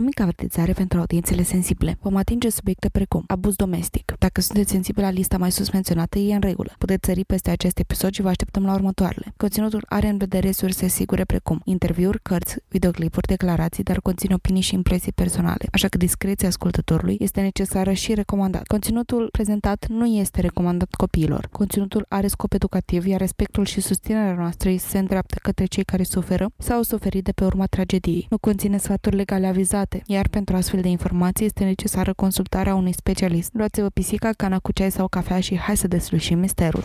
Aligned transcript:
O 0.00 0.02
mică 0.02 0.22
avertizare 0.22 0.72
pentru 0.72 0.98
audiențele 0.98 1.42
sensibile. 1.42 1.96
Vom 2.00 2.16
atinge 2.16 2.50
subiecte 2.50 2.88
precum 2.88 3.24
abuz 3.26 3.54
domestic. 3.54 4.14
Dacă 4.18 4.40
sunteți 4.40 4.70
sensibili 4.70 5.04
la 5.04 5.10
lista 5.10 5.38
mai 5.38 5.50
sus 5.52 5.70
menționată, 5.70 6.18
e 6.18 6.34
în 6.34 6.40
regulă. 6.40 6.74
Puteți 6.78 7.06
sări 7.06 7.24
peste 7.24 7.50
acest 7.50 7.78
episod 7.78 8.12
și 8.12 8.22
vă 8.22 8.28
așteptăm 8.28 8.64
la 8.64 8.74
următoarele. 8.74 9.32
Conținutul 9.36 9.84
are 9.88 10.08
în 10.08 10.16
vedere 10.16 10.50
surse 10.50 10.86
sigure 10.88 11.24
precum 11.24 11.60
interviuri, 11.64 12.22
cărți, 12.22 12.56
videoclipuri, 12.68 13.26
declarații, 13.26 13.82
dar 13.82 14.00
conține 14.00 14.34
opinii 14.34 14.62
și 14.62 14.74
impresii 14.74 15.12
personale, 15.12 15.68
așa 15.72 15.88
că 15.88 15.96
discreția 15.96 16.48
ascultătorului 16.48 17.16
este 17.18 17.40
necesară 17.40 17.92
și 17.92 18.14
recomandat. 18.14 18.66
Conținutul 18.66 19.28
prezentat 19.32 19.86
nu 19.88 20.06
este 20.06 20.40
recomandat 20.40 20.94
copiilor. 20.94 21.48
Conținutul 21.52 22.06
are 22.08 22.26
scop 22.26 22.52
educativ, 22.52 23.06
iar 23.06 23.20
respectul 23.20 23.64
și 23.64 23.80
susținerea 23.80 24.34
noastră 24.34 24.76
se 24.76 24.98
îndreaptă 24.98 25.38
către 25.42 25.64
cei 25.64 25.84
care 25.84 26.02
suferă 26.02 26.50
sau 26.58 26.76
au 26.76 26.82
suferit 26.82 27.24
de 27.24 27.32
pe 27.32 27.44
urma 27.44 27.66
tragediei. 27.66 28.26
Nu 28.30 28.38
conține 28.38 28.76
sfaturi 28.78 29.16
legale 29.16 29.46
avizate, 29.46 29.88
iar 30.06 30.28
pentru 30.28 30.56
astfel 30.56 30.80
de 30.80 30.88
informații 30.88 31.46
este 31.46 31.64
necesară 31.64 32.12
consultarea 32.12 32.74
unui 32.74 32.92
specialist. 32.92 33.50
Luați-vă 33.52 33.88
pisica, 33.88 34.30
cana 34.36 34.58
cu 34.58 34.72
ceai 34.72 34.90
sau 34.90 35.08
cafea 35.08 35.40
și 35.40 35.58
hai 35.58 35.76
să 35.76 35.88
deslușim 35.88 36.38
misterul. 36.38 36.82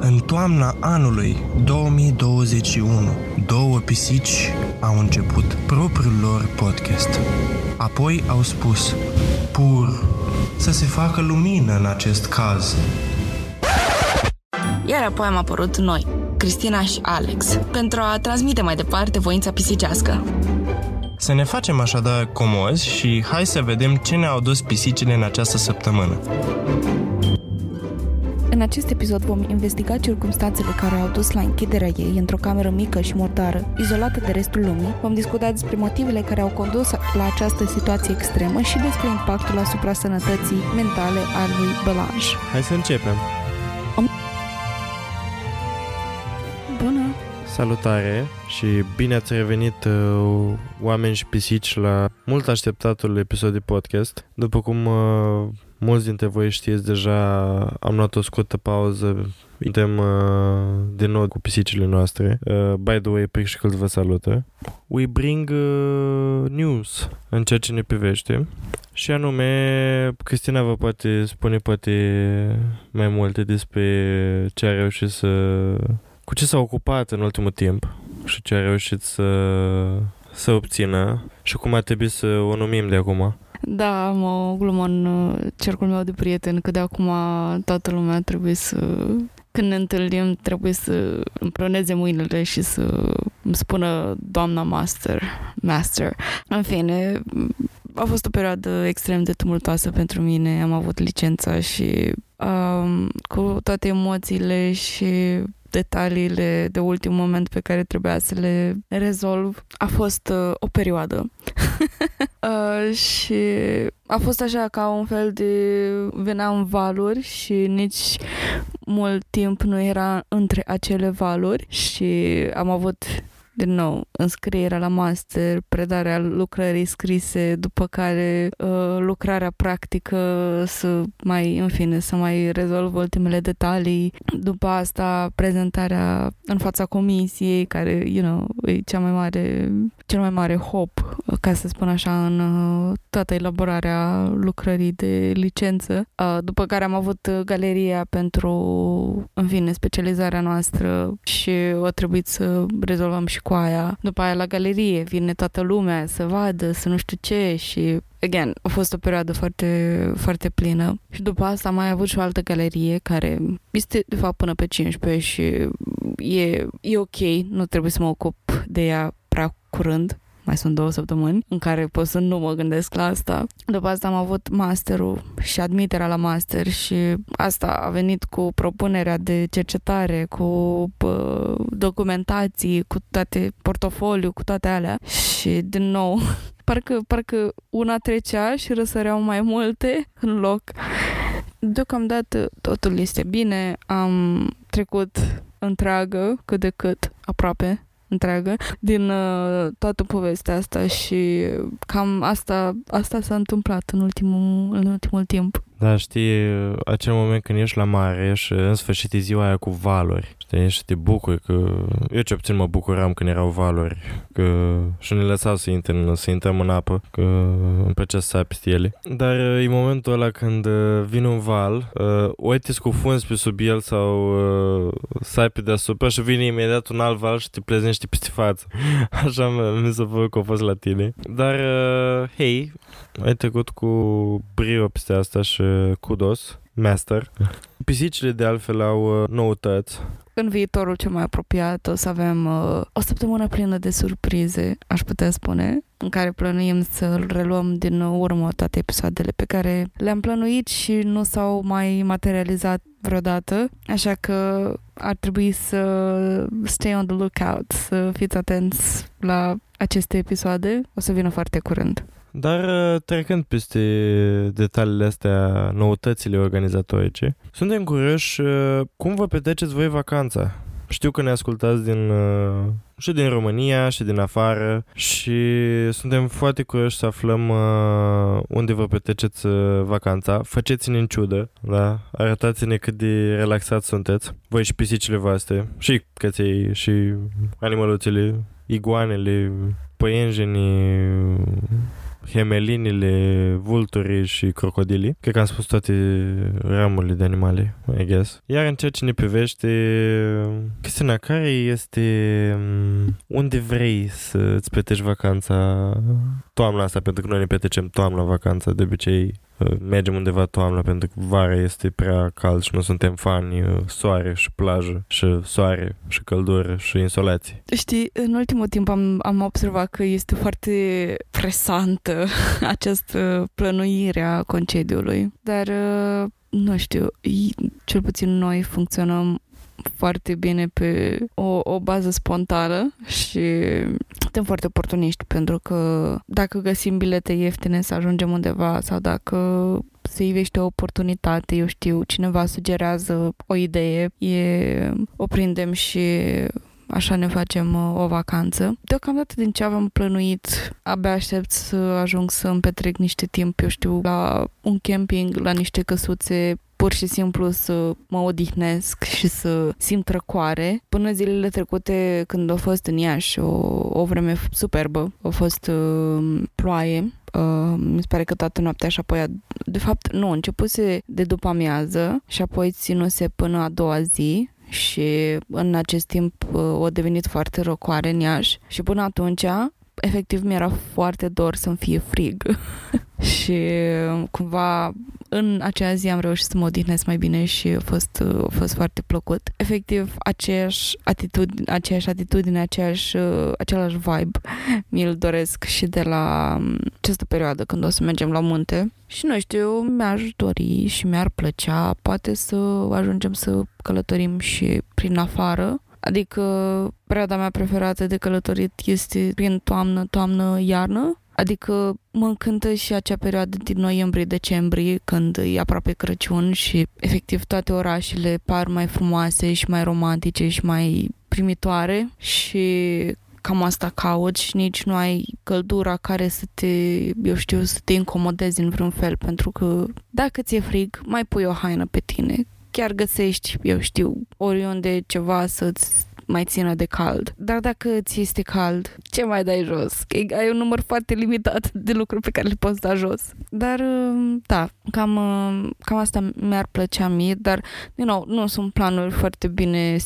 În 0.00 0.18
toamna 0.18 0.76
anului 0.80 1.36
2021, 1.64 2.90
două 3.46 3.78
pisici 3.78 4.52
au 4.80 4.98
început 4.98 5.44
propriul 5.66 6.12
lor 6.20 6.48
podcast. 6.56 7.08
Apoi 7.76 8.22
au 8.26 8.42
spus, 8.42 8.94
pur, 9.52 10.04
să 10.56 10.72
se 10.72 10.84
facă 10.84 11.20
lumină 11.20 11.76
în 11.76 11.86
acest 11.86 12.26
caz. 12.26 12.76
Iar 14.86 15.02
apoi 15.02 15.26
am 15.26 15.36
apărut 15.36 15.76
noi, 15.76 16.06
Cristina 16.36 16.80
și 16.80 16.98
Alex, 17.02 17.58
pentru 17.70 18.00
a 18.00 18.18
transmite 18.18 18.62
mai 18.62 18.76
departe 18.76 19.18
voința 19.18 19.52
pisicească. 19.52 20.24
Să 21.16 21.34
ne 21.34 21.44
facem 21.44 21.80
așadar 21.80 22.28
comozi 22.32 22.88
și 22.88 23.24
hai 23.30 23.46
să 23.46 23.60
vedem 23.62 23.96
ce 23.96 24.16
ne-au 24.16 24.40
dus 24.40 24.60
pisicile 24.60 25.14
în 25.14 25.22
această 25.22 25.56
săptămână. 25.56 26.18
În 28.50 28.60
acest 28.60 28.90
episod 28.90 29.22
vom 29.24 29.44
investiga 29.48 29.96
circumstanțele 29.96 30.68
care 30.80 30.94
au 30.94 31.08
dus 31.08 31.30
la 31.30 31.40
închiderea 31.40 31.88
ei 31.96 32.14
într-o 32.16 32.36
cameră 32.36 32.70
mică 32.70 33.00
și 33.00 33.12
murdară, 33.16 33.64
izolată 33.78 34.20
de 34.26 34.32
restul 34.32 34.60
lumii. 34.60 34.94
Vom 35.00 35.14
discuta 35.14 35.50
despre 35.50 35.76
motivele 35.76 36.20
care 36.20 36.40
au 36.40 36.48
condus 36.48 36.90
la 36.90 37.24
această 37.34 37.66
situație 37.66 38.14
extremă 38.18 38.60
și 38.60 38.78
despre 38.78 39.08
impactul 39.08 39.58
asupra 39.58 39.92
sănătății 39.92 40.62
mentale 40.74 41.20
al 41.42 41.48
lui 41.58 41.68
Belanj. 41.84 42.24
Hai 42.52 42.62
să 42.62 42.74
începem. 42.74 43.41
Salutare 47.52 48.24
și 48.48 48.66
bine 48.96 49.14
ați 49.14 49.32
revenit 49.32 49.84
uh, 49.84 50.52
oameni 50.80 51.14
și 51.14 51.26
pisici 51.26 51.76
la 51.76 52.08
mult 52.26 52.48
așteptatul 52.48 53.16
episod 53.16 53.52
de 53.52 53.58
podcast. 53.58 54.26
După 54.34 54.60
cum 54.60 54.86
uh, 54.86 55.48
mulți 55.78 56.04
dintre 56.04 56.26
voi 56.26 56.50
știți 56.50 56.84
deja, 56.84 57.56
am 57.80 57.96
luat 57.96 58.16
o 58.16 58.20
scurtă 58.20 58.56
pauză 58.56 59.34
suntem 59.62 59.98
uh, 59.98 60.84
din 60.94 61.10
nou 61.10 61.28
cu 61.28 61.40
pisicile 61.40 61.84
noastre. 61.84 62.38
Uh, 62.44 62.74
by 62.74 63.00
the 63.00 63.10
way, 63.10 63.26
Prixicles 63.26 63.74
vă 63.74 63.86
salută. 63.86 64.46
We 64.86 65.06
bring 65.06 65.50
uh, 65.50 66.50
news 66.50 67.08
în 67.28 67.44
ceea 67.44 67.58
ce 67.58 67.72
ne 67.72 67.82
privește. 67.82 68.46
Și 68.92 69.10
anume, 69.10 70.12
Cristina 70.24 70.62
vă 70.62 70.76
poate 70.76 71.24
spune 71.24 71.56
poate 71.56 72.58
mai 72.90 73.08
multe 73.08 73.44
despre 73.44 74.46
ce 74.54 74.66
a 74.66 74.72
reușit 74.72 75.08
să... 75.08 75.28
cu 76.24 76.34
ce 76.34 76.46
s-a 76.46 76.58
ocupat 76.58 77.10
în 77.10 77.20
ultimul 77.20 77.50
timp 77.50 77.88
și 78.24 78.42
ce 78.42 78.54
a 78.54 78.60
reușit 78.60 79.02
să, 79.02 79.22
să 80.32 80.52
obțină 80.52 81.24
și 81.42 81.56
cum 81.56 81.74
ar 81.74 81.82
trebui 81.82 82.08
să 82.08 82.26
o 82.26 82.56
numim 82.56 82.88
de 82.88 82.96
acum. 82.96 83.36
Da, 83.60 84.08
am 84.08 84.22
o 84.22 84.56
glumă 84.56 84.84
în 84.84 85.04
uh, 85.04 85.38
cercul 85.56 85.86
meu 85.86 86.02
de 86.02 86.12
prieteni, 86.12 86.60
că 86.60 86.70
de 86.70 86.78
acum 86.78 87.10
toată 87.64 87.90
lumea 87.90 88.20
trebuie 88.20 88.54
să... 88.54 89.06
Când 89.50 89.68
ne 89.68 89.74
întâlnim, 89.74 90.34
trebuie 90.42 90.72
să 90.72 91.22
împrăneze 91.32 91.94
mâinile 91.94 92.42
și 92.42 92.62
să 92.62 93.14
îmi 93.42 93.54
spună 93.54 94.16
doamna 94.18 94.62
master, 94.62 95.22
master. 95.54 96.16
În 96.48 96.62
fine, 96.62 97.22
a 97.94 98.04
fost 98.04 98.26
o 98.26 98.30
perioadă 98.30 98.86
extrem 98.86 99.22
de 99.22 99.32
tumultoasă 99.32 99.90
pentru 99.90 100.20
mine. 100.20 100.62
Am 100.62 100.72
avut 100.72 100.98
licența 100.98 101.60
și 101.60 102.12
um, 102.36 103.08
cu 103.28 103.56
toate 103.62 103.88
emoțiile 103.88 104.72
și 104.72 105.42
detaliile 105.72 106.68
de 106.70 106.80
ultim 106.80 107.12
moment 107.12 107.48
pe 107.48 107.60
care 107.60 107.82
trebuia 107.82 108.18
să 108.18 108.34
le 108.40 108.76
rezolv. 108.88 109.64
A 109.70 109.86
fost 109.86 110.28
uh, 110.28 110.52
o 110.54 110.66
perioadă. 110.66 111.30
uh, 112.50 112.94
și 112.94 113.34
a 114.06 114.18
fost 114.18 114.40
așa 114.40 114.68
ca 114.68 114.88
un 114.88 115.04
fel 115.04 115.32
de... 115.32 115.44
venea 116.12 116.48
în 116.48 116.64
valuri 116.64 117.20
și 117.20 117.54
nici 117.66 118.16
mult 118.86 119.24
timp 119.30 119.62
nu 119.62 119.80
era 119.80 120.24
între 120.28 120.62
acele 120.66 121.10
valuri 121.10 121.66
și 121.68 122.14
am 122.54 122.70
avut 122.70 123.04
din 123.54 123.74
nou, 123.74 124.06
înscrierea 124.10 124.78
la 124.78 124.88
master, 124.88 125.58
predarea 125.68 126.18
lucrării 126.18 126.84
scrise, 126.84 127.54
după 127.58 127.86
care 127.86 128.48
uh, 128.58 128.96
lucrarea 128.98 129.52
practică 129.56 130.18
să 130.66 131.02
mai, 131.24 131.58
în 131.58 131.68
fine, 131.68 131.98
să 131.98 132.16
mai 132.16 132.52
rezolv 132.52 132.94
ultimele 132.94 133.40
detalii. 133.40 134.12
După 134.40 134.66
asta, 134.66 135.30
prezentarea 135.34 136.30
în 136.44 136.58
fața 136.58 136.84
comisiei, 136.84 137.64
care, 137.64 138.04
you 138.06 138.24
know, 138.24 138.46
e 138.62 138.80
cea 138.80 138.98
mai 138.98 139.12
mare, 139.12 139.72
cel 140.06 140.20
mai 140.20 140.30
mare 140.30 140.56
hop, 140.56 141.16
ca 141.40 141.52
să 141.52 141.68
spun 141.68 141.88
așa, 141.88 142.26
în 142.26 142.40
uh, 142.40 142.92
toată 143.10 143.34
elaborarea 143.34 144.28
lucrării 144.34 144.92
de 144.92 145.30
licență. 145.34 146.06
Uh, 146.18 146.38
după 146.40 146.66
care 146.66 146.84
am 146.84 146.94
avut 146.94 147.30
galeria 147.44 148.06
pentru, 148.10 148.50
în 149.32 149.46
fine, 149.46 149.72
specializarea 149.72 150.40
noastră 150.40 151.14
și 151.22 151.50
a 151.84 151.90
trebuit 151.90 152.26
să 152.26 152.66
rezolvăm 152.80 153.26
și 153.26 153.41
cu 153.42 153.54
aia. 153.54 153.98
După 154.00 154.22
aia 154.22 154.34
la 154.34 154.46
galerie 154.46 155.02
vine 155.02 155.34
toată 155.34 155.60
lumea 155.60 156.06
să 156.06 156.26
vadă, 156.26 156.72
să 156.72 156.88
nu 156.88 156.96
știu 156.96 157.16
ce 157.20 157.56
și 157.56 158.00
again, 158.20 158.52
a 158.62 158.68
fost 158.68 158.92
o 158.92 158.98
perioadă 158.98 159.32
foarte, 159.32 160.12
foarte 160.16 160.48
plină. 160.48 161.00
Și 161.10 161.22
după 161.22 161.44
asta 161.44 161.68
am 161.68 161.74
mai 161.74 161.90
avut 161.90 162.06
și 162.06 162.18
o 162.18 162.20
altă 162.20 162.40
galerie 162.40 162.98
care 163.02 163.38
este 163.70 164.04
de 164.06 164.16
fapt 164.16 164.36
până 164.36 164.54
pe 164.54 164.66
15 164.66 165.20
și 165.20 165.42
e, 166.16 166.66
e 166.80 166.98
ok, 166.98 167.18
nu 167.48 167.66
trebuie 167.66 167.90
să 167.90 168.02
mă 168.02 168.08
ocup 168.08 168.36
de 168.66 168.86
ea 168.86 169.14
prea 169.28 169.54
curând 169.70 170.18
mai 170.44 170.56
sunt 170.56 170.74
două 170.74 170.90
săptămâni 170.90 171.44
în 171.48 171.58
care 171.58 171.86
pot 171.86 172.06
să 172.06 172.18
nu 172.18 172.38
mă 172.38 172.52
gândesc 172.52 172.94
la 172.94 173.04
asta. 173.04 173.46
După 173.66 173.88
asta 173.88 174.08
am 174.08 174.14
avut 174.14 174.48
masterul 174.48 175.22
și 175.40 175.60
admiterea 175.60 176.06
la 176.06 176.16
master 176.16 176.68
și 176.68 176.94
asta 177.36 177.66
a 177.66 177.90
venit 177.90 178.24
cu 178.24 178.52
propunerea 178.54 179.18
de 179.18 179.46
cercetare, 179.50 180.26
cu 180.28 180.86
pă, 180.96 181.54
documentații, 181.68 182.84
cu 182.86 182.96
toate 183.10 183.52
portofoliu, 183.62 184.32
cu 184.32 184.44
toate 184.44 184.68
alea 184.68 184.98
și 185.04 185.60
din 185.64 185.90
nou 185.90 186.18
parcă, 186.64 186.98
parcă 187.06 187.52
una 187.70 187.96
trecea 187.96 188.56
și 188.56 188.72
răsăreau 188.72 189.20
mai 189.20 189.40
multe 189.40 190.08
în 190.20 190.38
loc. 190.38 190.62
Deocamdată 191.58 192.50
totul 192.60 192.98
este 192.98 193.22
bine, 193.24 193.76
am 193.86 194.46
trecut 194.70 195.18
întreagă 195.58 196.42
cât 196.44 196.60
de 196.60 196.70
cât 196.70 197.12
aproape 197.24 197.86
întreagă 198.12 198.54
din 198.78 199.10
uh, 199.10 199.68
toată 199.78 200.04
povestea 200.04 200.56
asta 200.56 200.86
și 200.86 201.44
cam 201.86 202.22
asta, 202.22 202.76
asta 202.88 203.20
s-a 203.20 203.34
întâmplat 203.34 203.90
în 203.92 204.00
ultimul, 204.00 204.76
în 204.76 204.86
ultimul 204.86 205.24
timp. 205.24 205.62
Da, 205.82 205.96
știi, 205.96 206.46
acel 206.84 207.12
moment 207.12 207.42
când 207.42 207.58
ești 207.58 207.76
la 207.76 207.84
mare 207.84 208.34
și 208.34 208.52
în 208.52 208.74
sfârșit 208.74 209.12
e 209.12 209.18
ziua 209.18 209.46
aia 209.46 209.56
cu 209.56 209.70
valuri. 209.70 210.36
Știi, 210.38 210.68
și 210.68 210.84
te 210.84 210.94
bucuri 210.94 211.40
că... 211.40 211.52
Eu 212.10 212.20
ce 212.20 212.34
puțin 212.34 212.56
mă 212.56 212.66
bucuram 212.66 213.12
când 213.12 213.30
erau 213.30 213.48
valuri, 213.48 213.96
că 214.32 214.76
și 214.98 215.14
ne 215.14 215.22
lăsau 215.22 215.56
să, 215.56 215.70
intrăm, 215.70 216.14
să 216.14 216.30
intrăm 216.30 216.60
în 216.60 216.70
apă, 216.70 217.02
că 217.10 217.20
îmi 217.84 217.94
plăcea 217.94 218.20
să 218.20 218.26
sap 218.26 218.46
peste 218.46 218.70
ele. 218.70 218.92
Dar 219.02 219.36
e 219.36 219.68
momentul 219.68 220.12
ăla 220.12 220.30
când 220.30 220.66
uh, 220.66 221.02
vine 221.08 221.28
un 221.28 221.38
val, 221.38 221.92
uh, 221.94 222.30
ori 222.36 222.58
te 222.58 222.72
scufunzi 222.72 223.26
pe 223.26 223.34
sub 223.34 223.60
el 223.60 223.80
sau 223.80 224.34
uh, 224.86 224.92
sai 225.20 225.50
pe 225.50 225.60
deasupra 225.60 226.08
și 226.08 226.22
vine 226.22 226.44
imediat 226.44 226.88
un 226.88 227.00
alt 227.00 227.18
val 227.18 227.38
și 227.38 227.50
te 227.50 227.60
pleznește 227.60 228.06
peste 228.06 228.28
față. 228.32 228.66
Așa 229.24 229.48
mi 229.82 229.92
s-a 229.92 230.04
părut 230.04 230.30
că 230.30 230.38
a 230.38 230.42
fost 230.42 230.62
la 230.62 230.74
tine. 230.74 231.14
Dar, 231.34 231.54
uh, 231.54 232.28
hei, 232.36 232.72
ai 233.24 233.34
trecut 233.34 233.68
cu 233.68 233.86
brio 234.54 234.88
peste 234.88 235.12
asta 235.12 235.42
și 235.42 235.62
kudos. 236.00 236.58
master. 236.72 237.30
Pisicile 237.84 238.32
de 238.32 238.44
altfel 238.44 238.80
au 238.80 239.22
uh, 239.22 239.28
noutăți. 239.28 240.00
În 240.34 240.48
viitorul 240.48 240.96
cel 240.96 241.10
mai 241.10 241.22
apropiat 241.22 241.86
o 241.86 241.94
să 241.94 242.08
avem 242.08 242.46
uh, 242.46 242.80
o 242.92 243.00
săptămână 243.00 243.48
plină 243.48 243.78
de 243.78 243.90
surprize, 243.90 244.78
aș 244.86 245.00
putea 245.00 245.30
spune, 245.30 245.80
în 245.96 246.08
care 246.08 246.32
plănuim 246.32 246.82
să 246.82 247.24
reluăm 247.26 247.74
din 247.74 248.00
urmă 248.00 248.48
toate 248.56 248.78
episoadele 248.78 249.32
pe 249.36 249.44
care 249.44 249.86
le-am 249.96 250.20
plănuit 250.20 250.66
și 250.66 250.92
nu 250.92 251.22
s-au 251.22 251.62
mai 251.64 252.02
materializat 252.04 252.82
vreodată, 253.00 253.68
așa 253.86 254.14
că 254.20 254.72
ar 254.94 255.16
trebui 255.20 255.52
să 255.52 256.46
stay 256.64 256.94
on 256.94 257.06
the 257.06 257.16
lookout, 257.16 257.72
să 257.72 258.10
fiți 258.14 258.36
atenți 258.36 259.06
la 259.20 259.56
aceste 259.76 260.16
episoade. 260.16 260.80
O 260.94 261.00
să 261.00 261.12
vină 261.12 261.28
foarte 261.28 261.58
curând. 261.58 262.04
Dar 262.34 262.94
uh, 262.94 263.00
trecând 263.04 263.44
peste 263.44 263.80
detaliile 264.54 265.04
astea, 265.04 265.70
noutățile 265.74 266.38
organizatorice, 266.38 267.36
suntem 267.52 267.84
curioși 267.84 268.40
uh, 268.40 268.80
cum 268.96 269.14
vă 269.14 269.26
petreceți 269.26 269.74
voi 269.74 269.88
vacanța. 269.88 270.54
Știu 270.88 271.10
că 271.10 271.22
ne 271.22 271.30
ascultați 271.30 271.84
din, 271.84 272.10
uh, 272.10 272.64
și 272.98 273.12
din 273.12 273.28
România 273.28 273.88
și 273.88 274.04
din 274.04 274.18
afară 274.18 274.84
și 274.94 275.40
suntem 275.90 276.26
foarte 276.26 276.62
curioși 276.62 276.96
să 276.96 277.06
aflăm 277.06 277.48
unde 278.48 278.72
vă 278.72 278.86
petreceți 278.86 279.46
vacanța. 279.82 280.40
Faceți-ne 280.44 280.98
în 280.98 281.06
ciudă, 281.06 281.50
da? 281.60 281.98
arătați-ne 282.12 282.76
cât 282.76 282.94
de 282.94 283.34
relaxați 283.34 283.86
sunteți, 283.86 284.32
voi 284.48 284.64
și 284.64 284.74
pisicile 284.74 285.16
voastre, 285.16 285.68
și 285.78 286.02
căței, 286.12 286.74
și 286.74 286.92
animăluțele, 287.58 288.34
iguanele, 288.66 289.52
păienjenii, 289.96 291.36
hemelinile, 292.30 293.54
vulturii 293.62 294.26
și 294.26 294.46
crocodilii. 294.46 295.16
Cred 295.20 295.34
că 295.34 295.40
am 295.40 295.46
spus 295.46 295.64
toate 295.64 295.94
ramurile 296.60 297.14
de 297.14 297.24
animale, 297.24 297.74
I 297.98 298.04
guess. 298.04 298.42
Iar 298.46 298.66
în 298.66 298.74
ceea 298.74 298.90
ce 298.90 299.04
ne 299.04 299.12
privește, 299.12 299.68
chestiunea 300.80 301.16
care 301.16 301.48
este 301.48 302.00
mm, 302.58 303.16
unde 303.26 303.58
vrei 303.58 304.08
să 304.08 304.38
îți 304.38 304.70
petești 304.70 305.02
vacanța 305.02 305.92
toamna 306.52 306.82
asta, 306.82 307.00
pentru 307.00 307.22
că 307.22 307.28
noi 307.28 307.38
ne 307.38 307.46
petrecem 307.46 307.88
toamna 307.88 308.22
vacanța 308.22 308.72
de 308.72 308.82
obicei 308.82 309.40
mergem 309.80 310.14
undeva 310.14 310.46
toamna 310.46 310.80
pentru 310.80 311.08
că 311.08 311.14
vara 311.16 311.54
este 311.54 311.90
prea 311.90 312.30
cald 312.34 312.62
și 312.62 312.70
nu 312.74 312.80
suntem 312.80 313.14
fani 313.14 313.60
uh, 313.60 313.76
soare 313.86 314.34
și 314.34 314.50
plajă 314.54 315.04
și 315.06 315.40
soare 315.44 315.96
și 316.08 316.24
căldură 316.24 316.76
și 316.76 316.98
insolație. 316.98 317.62
Știi, 317.76 318.10
în 318.12 318.34
ultimul 318.34 318.68
timp 318.68 318.88
am, 318.88 319.18
am 319.22 319.40
observat 319.40 319.90
că 319.90 320.02
este 320.02 320.34
foarte 320.34 321.16
presantă 321.30 322.26
această 322.74 323.48
plănuire 323.54 324.20
a 324.20 324.42
concediului, 324.42 325.32
dar 325.40 325.66
uh, 325.66 326.30
nu 326.48 326.76
știu, 326.76 327.06
cel 327.84 328.02
puțin 328.02 328.28
noi 328.28 328.62
funcționăm 328.62 329.40
foarte 329.94 330.34
bine 330.34 330.66
pe 330.66 331.18
o, 331.34 331.60
o 331.62 331.80
bază 331.80 332.10
spontană 332.10 332.94
și 333.06 333.40
suntem 334.32 334.44
foarte 334.56 334.66
oportuniști 334.66 335.24
pentru 335.24 335.58
că 335.62 336.18
dacă 336.26 336.58
găsim 336.58 336.98
bilete 336.98 337.32
ieftine 337.32 337.80
să 337.80 337.94
ajungem 337.94 338.30
undeva 338.30 338.80
sau 338.80 338.98
dacă 338.98 339.78
se 340.02 340.24
ivește 340.24 340.60
o 340.60 340.64
oportunitate, 340.64 341.56
eu 341.56 341.66
știu, 341.66 342.02
cineva 342.02 342.46
sugerează 342.46 343.34
o 343.46 343.54
idee, 343.54 344.10
e, 344.18 344.92
o 345.16 345.26
prindem 345.26 345.72
și 345.72 346.00
așa 346.86 347.16
ne 347.16 347.26
facem 347.26 347.74
uh, 347.74 348.02
o 348.02 348.06
vacanță. 348.06 348.78
Deocamdată 348.80 349.34
din 349.36 349.50
ce 349.50 349.64
avem 349.64 349.88
plănuit, 349.88 350.76
abia 350.82 351.12
aștept 351.12 351.50
să 351.50 351.76
ajung 351.76 352.30
să 352.30 352.48
îmi 352.48 352.60
petrec 352.60 352.96
niște 352.96 353.26
timp, 353.26 353.60
eu 353.60 353.68
știu, 353.68 354.00
la 354.02 354.46
un 354.60 354.78
camping, 354.78 355.36
la 355.36 355.52
niște 355.52 355.82
căsuțe 355.82 356.58
pur 356.82 356.92
și 356.92 357.06
simplu 357.06 357.50
să 357.50 357.92
mă 358.06 358.18
odihnesc 358.18 359.02
și 359.02 359.28
să 359.28 359.72
simt 359.76 360.08
răcoare. 360.08 360.82
Până 360.88 361.12
zilele 361.12 361.48
trecute, 361.48 362.24
când 362.26 362.50
a 362.50 362.56
fost 362.56 362.86
în 362.86 362.96
Iași 362.96 363.38
o, 363.38 363.50
o 364.00 364.04
vreme 364.04 364.36
superbă, 364.50 365.12
a 365.22 365.28
fost 365.28 365.66
uh, 365.66 366.42
ploaie, 366.54 367.12
Uh, 367.32 367.74
mi 367.76 368.00
se 368.00 368.06
pare 368.08 368.24
că 368.24 368.34
toată 368.34 368.60
noaptea 368.60 368.88
și 368.88 369.00
apoi, 369.00 369.20
a, 369.20 369.26
de 369.64 369.78
fapt, 369.78 370.12
nu, 370.12 370.30
începuse 370.30 371.02
de 371.06 371.22
după 371.22 371.48
amiază 371.48 372.22
și 372.26 372.42
apoi 372.42 372.70
ținuse 372.70 373.28
până 373.28 373.58
a 373.58 373.68
doua 373.68 374.02
zi 374.02 374.48
și 374.68 375.38
în 375.48 375.74
acest 375.74 376.06
timp 376.06 376.34
uh, 376.52 376.84
a 376.84 376.90
devenit 376.90 377.26
foarte 377.26 377.60
răcoare 377.60 378.10
în 378.10 378.20
Iași 378.20 378.58
și 378.66 378.82
până 378.82 379.02
atunci 379.02 379.44
efectiv 379.94 380.42
mi-era 380.42 380.68
foarte 380.92 381.28
dor 381.28 381.54
să-mi 381.54 381.76
fie 381.76 381.98
frig 381.98 382.58
și 383.36 383.68
cumva 384.30 384.92
în 385.34 385.60
acea 385.62 385.94
zi 385.94 386.08
am 386.08 386.20
reușit 386.20 386.46
să 386.46 386.56
mă 386.56 386.64
odihnesc 386.64 387.06
mai 387.06 387.16
bine 387.16 387.44
și 387.44 387.68
a 387.68 387.80
fost, 387.80 388.22
a 388.42 388.48
fost 388.50 388.74
foarte 388.74 389.02
plăcut. 389.06 389.50
Efectiv, 389.56 390.14
aceeași 390.18 390.98
atitudine, 391.02 391.72
aceeași 391.72 392.08
atitudine, 392.08 392.60
aceeași, 392.60 393.16
același 393.58 393.96
vibe 393.96 394.40
mi-l 394.88 395.16
doresc 395.16 395.64
și 395.64 395.86
de 395.86 396.02
la 396.02 396.54
această 397.00 397.24
perioadă 397.24 397.64
când 397.64 397.84
o 397.84 397.88
să 397.88 398.02
mergem 398.02 398.30
la 398.30 398.40
munte. 398.40 398.92
Și 399.06 399.26
nu 399.26 399.38
știu, 399.38 399.80
mi-aș 399.80 400.22
dori 400.36 400.86
și 400.86 401.06
mi-ar 401.06 401.28
plăcea 401.34 401.94
poate 402.02 402.34
să 402.34 402.56
ajungem 402.90 403.32
să 403.32 403.62
călătorim 403.82 404.38
și 404.38 404.80
prin 404.94 405.16
afară 405.16 405.82
Adică 406.04 406.42
perioada 407.06 407.36
mea 407.36 407.50
preferată 407.50 408.06
de 408.06 408.16
călătorit 408.16 408.72
este 408.84 409.32
prin 409.34 409.60
toamnă, 409.64 410.04
toamnă, 410.10 410.58
iarnă. 410.60 411.16
Adică 411.34 411.94
mă 412.10 412.26
încântă 412.26 412.74
și 412.74 412.94
acea 412.94 413.16
perioadă 413.16 413.56
din 413.62 413.78
noiembrie-decembrie, 413.78 415.00
când 415.04 415.36
e 415.36 415.60
aproape 415.60 415.92
Crăciun 415.92 416.52
și 416.52 416.86
efectiv 416.96 417.44
toate 417.44 417.72
orașele 417.72 418.38
par 418.44 418.66
mai 418.66 418.86
frumoase 418.86 419.52
și 419.52 419.64
mai 419.68 419.84
romantice 419.84 420.48
și 420.48 420.64
mai 420.64 421.08
primitoare 421.28 422.08
și 422.16 422.66
cam 423.40 423.62
asta 423.62 423.90
caut 423.94 424.36
și 424.36 424.56
nici 424.56 424.82
nu 424.82 424.94
ai 424.94 425.24
căldura 425.42 425.96
care 425.96 426.28
să 426.28 426.44
te, 426.54 426.66
eu 427.22 427.34
știu, 427.34 427.62
să 427.62 427.78
te 427.84 427.92
incomodezi 427.92 428.60
în 428.60 428.68
vreun 428.68 428.90
fel, 428.90 429.16
pentru 429.16 429.50
că 429.50 429.86
dacă 430.10 430.42
ți-e 430.42 430.60
frig, 430.60 431.00
mai 431.04 431.24
pui 431.24 431.44
o 431.44 431.52
haină 431.52 431.86
pe 431.86 432.02
tine, 432.04 432.46
chiar 432.70 432.92
găsești, 432.92 433.56
eu 433.62 433.80
știu, 433.80 434.26
oriunde 434.36 435.02
ceva 435.06 435.46
să-ți 435.46 436.06
mai 436.26 436.44
țină 436.44 436.74
de 436.74 436.84
cald. 436.84 437.34
Dar 437.36 437.60
dacă 437.60 437.88
ți 438.02 438.20
este 438.20 438.42
cald, 438.42 438.96
ce 439.02 439.24
mai 439.24 439.44
dai 439.44 439.62
jos? 439.64 440.02
Că 440.08 440.34
ai 440.34 440.50
un 440.50 440.56
număr 440.56 440.80
foarte 440.86 441.14
limitat 441.14 441.70
de 441.72 441.92
lucruri 441.92 442.22
pe 442.22 442.30
care 442.30 442.48
le 442.48 442.54
poți 442.58 442.80
da 442.80 442.94
jos. 442.94 443.30
Dar, 443.50 443.80
um, 443.80 444.42
da, 444.46 444.68
cam, 444.90 445.16
um, 445.16 445.70
cam 445.78 445.96
asta 445.96 446.30
mi-ar 446.34 446.68
plăcea 446.70 447.08
mie, 447.08 447.34
dar, 447.34 447.62
din 447.94 448.04
nou, 448.04 448.24
nu 448.28 448.46
sunt 448.46 448.72
planuri 448.72 449.10
foarte 449.10 449.48
bine 449.48 449.96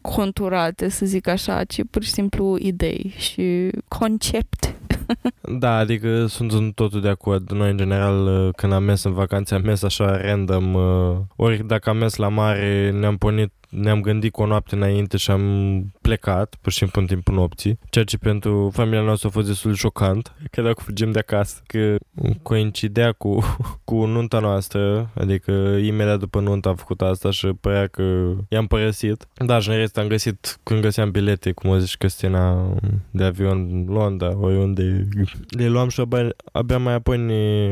conturate, 0.00 0.88
să 0.88 1.06
zic 1.06 1.26
așa, 1.26 1.64
ci 1.64 1.80
pur 1.90 2.02
și 2.02 2.10
simplu 2.10 2.56
idei 2.58 3.14
și 3.16 3.70
concept. 3.88 4.74
Da, 5.58 5.76
adică 5.76 6.26
sunt 6.26 6.52
în 6.52 6.70
totul 6.70 7.00
de 7.00 7.08
acord. 7.08 7.50
Noi, 7.50 7.70
în 7.70 7.76
general, 7.76 8.46
uh, 8.46 8.54
când 8.56 8.72
am 8.72 8.82
mers 8.82 9.02
în 9.02 9.12
vacanțe, 9.12 9.54
am 9.54 9.62
mers 9.64 9.82
așa 9.82 10.20
random. 10.20 10.74
Uh, 10.74 11.16
ori 11.36 11.66
dacă 11.66 11.90
am 11.90 11.96
mers 11.96 12.16
la 12.16 12.28
mare, 12.28 12.90
ne-am 12.90 13.16
pornit 13.16 13.52
ne-am 13.72 14.00
gândit 14.00 14.32
cu 14.32 14.42
o 14.42 14.46
noapte 14.46 14.74
înainte 14.74 15.16
și 15.16 15.30
am 15.30 15.84
plecat, 16.00 16.56
pur 16.60 16.72
și 16.72 16.78
simplu 16.78 17.00
în 17.00 17.06
timpul 17.06 17.34
nopții, 17.34 17.78
ceea 17.90 18.04
ce 18.04 18.18
pentru 18.18 18.70
familia 18.72 19.00
noastră 19.00 19.28
a 19.28 19.30
fost 19.30 19.46
destul 19.46 19.70
de 19.70 19.76
șocant, 19.76 20.32
că 20.50 20.62
dacă 20.62 20.82
fugim 20.82 21.10
de 21.10 21.18
acasă, 21.18 21.62
că 21.66 21.96
coincidea 22.42 23.12
cu, 23.12 23.38
cu 23.84 24.04
nunta 24.04 24.38
noastră, 24.38 25.10
adică 25.14 25.52
imediat 25.82 26.18
după 26.18 26.40
nunta 26.40 26.68
am 26.68 26.74
făcut 26.74 27.00
asta 27.00 27.30
și 27.30 27.46
părea 27.46 27.86
că 27.86 28.34
i-am 28.48 28.66
părăsit. 28.66 29.26
Da, 29.34 29.58
și 29.58 29.68
în 29.68 29.76
rest 29.76 29.98
am 29.98 30.06
găsit, 30.06 30.58
când 30.62 30.80
găseam 30.80 31.10
bilete, 31.10 31.52
cum 31.52 31.70
o 31.70 31.78
zici, 31.78 31.96
Cristina, 31.96 32.74
de 33.10 33.24
avion 33.24 33.68
în 33.72 33.84
Londra, 33.88 34.36
oriunde, 34.38 35.08
le 35.48 35.68
luam 35.68 35.88
și 35.88 36.00
abia, 36.00 36.28
abia 36.52 36.78
mai 36.78 36.94
apoi 36.94 37.18
ne, 37.18 37.68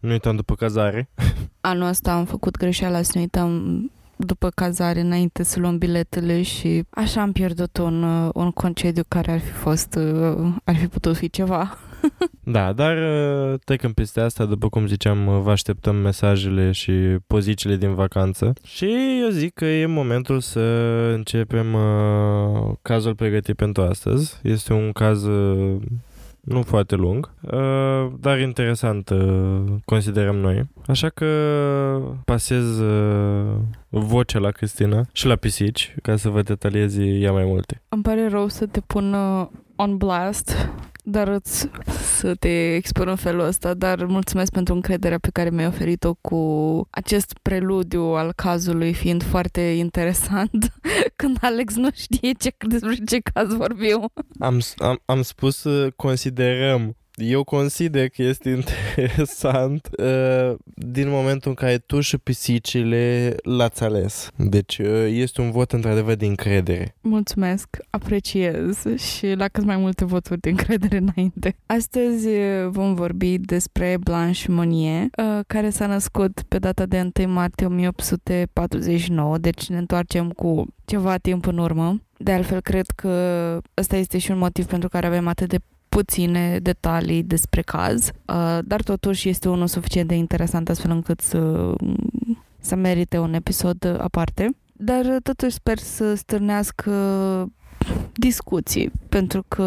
ne 0.00 0.12
uitam 0.12 0.36
după 0.36 0.54
cazare. 0.54 1.08
Anul 1.60 1.88
ăsta 1.88 2.12
am 2.12 2.24
făcut 2.24 2.56
greșeala 2.56 3.02
să 3.02 3.10
ne 3.14 3.20
uităm 3.20 3.90
după 4.24 4.48
cazare 4.54 5.00
înainte 5.00 5.42
să 5.42 5.60
luăm 5.60 5.78
biletele 5.78 6.42
și 6.42 6.82
așa 6.90 7.20
am 7.20 7.32
pierdut 7.32 7.76
un, 7.76 8.02
uh, 8.02 8.30
un 8.34 8.50
concediu 8.50 9.02
care 9.08 9.32
ar 9.32 9.40
fi 9.40 9.50
fost, 9.50 9.94
uh, 9.94 10.54
ar 10.64 10.76
fi 10.76 10.86
putut 10.86 11.16
fi 11.16 11.30
ceva. 11.30 11.78
da, 12.56 12.72
dar 12.72 12.96
uh, 12.96 13.58
trecând 13.64 13.94
peste 13.94 14.20
asta, 14.20 14.44
după 14.44 14.68
cum 14.68 14.86
ziceam, 14.86 15.42
vă 15.42 15.50
așteptăm 15.50 15.96
mesajele 15.96 16.70
și 16.70 16.92
pozițiile 17.26 17.76
din 17.76 17.94
vacanță 17.94 18.52
și 18.64 18.84
eu 19.22 19.28
zic 19.28 19.54
că 19.54 19.64
e 19.64 19.86
momentul 19.86 20.40
să 20.40 20.60
începem 21.14 21.74
uh, 21.74 22.74
cazul 22.82 23.14
pregătit 23.14 23.56
pentru 23.56 23.82
astăzi. 23.82 24.38
Este 24.42 24.72
un 24.72 24.92
caz 24.92 25.24
uh, 25.24 25.76
nu 26.42 26.62
foarte 26.62 26.94
lung, 26.94 27.30
uh, 27.40 28.12
dar 28.20 28.40
interesant 28.40 29.08
uh, 29.08 29.62
considerăm 29.84 30.36
noi. 30.36 30.68
Așa 30.86 31.08
că 31.08 31.26
pasez 32.24 32.78
uh, 32.78 33.54
vocea 33.88 34.38
la 34.38 34.50
Cristina 34.50 35.06
și 35.12 35.26
la 35.26 35.36
pisici 35.36 35.94
ca 36.02 36.16
să 36.16 36.28
vă 36.28 36.42
detaliezi 36.42 37.02
ea 37.02 37.32
mai 37.32 37.44
multe. 37.44 37.82
Îmi 37.88 38.02
pare 38.02 38.28
rău 38.28 38.48
să 38.48 38.66
te 38.66 38.80
pun 38.80 39.14
on 39.76 39.96
blast, 39.96 40.68
dar 41.02 41.28
îți, 41.28 41.68
să 42.18 42.34
te 42.34 42.74
expun 42.74 43.08
în 43.08 43.16
felul 43.16 43.46
ăsta, 43.46 43.74
dar 43.74 44.04
mulțumesc 44.04 44.52
pentru 44.52 44.74
încrederea 44.74 45.18
pe 45.18 45.30
care 45.32 45.50
mi-ai 45.50 45.66
oferit-o 45.66 46.14
cu 46.14 46.40
acest 46.90 47.38
preludiu 47.42 48.02
al 48.02 48.32
cazului 48.36 48.92
fiind 48.92 49.22
foarte 49.22 49.60
interesant 49.60 50.72
când 51.16 51.36
Alex 51.40 51.74
nu 51.74 51.88
știe 51.92 52.32
ce, 52.32 52.54
despre 52.68 52.94
ce 53.06 53.18
caz 53.18 53.54
vorbim. 53.54 54.12
Am, 54.38 54.60
am, 54.76 55.02
am 55.04 55.22
spus 55.22 55.66
considerăm 55.96 56.96
eu 57.22 57.44
consider 57.44 58.08
că 58.08 58.22
este 58.22 58.50
interesant 58.60 59.88
uh, 59.98 60.54
din 60.74 61.08
momentul 61.08 61.50
în 61.50 61.54
care 61.54 61.78
tu 61.78 62.00
și 62.00 62.18
pisicile 62.18 63.34
l-ați 63.42 63.82
ales. 63.84 64.30
Deci 64.36 64.78
uh, 64.78 65.06
este 65.08 65.40
un 65.40 65.50
vot 65.50 65.72
într-adevăr 65.72 66.14
de 66.14 66.26
încredere. 66.26 66.94
Mulțumesc, 67.00 67.76
apreciez 67.90 68.84
și 68.96 69.32
la 69.34 69.48
cât 69.48 69.64
mai 69.64 69.76
multe 69.76 70.04
voturi 70.04 70.40
de 70.40 70.48
încredere 70.48 70.96
înainte. 70.96 71.56
Astăzi 71.66 72.26
uh, 72.26 72.68
vom 72.68 72.94
vorbi 72.94 73.38
despre 73.38 73.96
Blanche 74.00 74.50
Monnier, 74.50 75.02
uh, 75.02 75.40
care 75.46 75.70
s-a 75.70 75.86
născut 75.86 76.42
pe 76.48 76.58
data 76.58 76.86
de 76.86 77.10
1 77.18 77.32
martie 77.32 77.66
1849, 77.66 79.38
deci 79.38 79.68
ne 79.68 79.78
întoarcem 79.78 80.30
cu 80.30 80.66
ceva 80.84 81.16
timp 81.16 81.46
în 81.46 81.58
urmă. 81.58 82.00
De 82.16 82.32
altfel, 82.32 82.60
cred 82.60 82.86
că 82.86 83.10
ăsta 83.78 83.96
este 83.96 84.18
și 84.18 84.30
un 84.30 84.38
motiv 84.38 84.66
pentru 84.66 84.88
care 84.88 85.06
avem 85.06 85.26
atât 85.28 85.48
de 85.48 85.58
puține 85.94 86.58
detalii 86.58 87.22
despre 87.22 87.62
caz, 87.62 88.06
uh, 88.06 88.58
dar 88.64 88.82
totuși 88.82 89.28
este 89.28 89.48
unul 89.48 89.66
suficient 89.66 90.08
de 90.08 90.14
interesant 90.14 90.68
astfel 90.68 90.90
încât 90.90 91.20
să, 91.20 91.72
să 92.60 92.74
merite 92.74 93.18
un 93.18 93.34
episod 93.34 93.96
aparte. 94.00 94.56
Dar 94.72 95.18
totuși 95.22 95.54
sper 95.54 95.78
să 95.78 96.14
stârnească 96.14 96.92
discuții, 98.12 98.90
pentru 99.08 99.44
că 99.48 99.66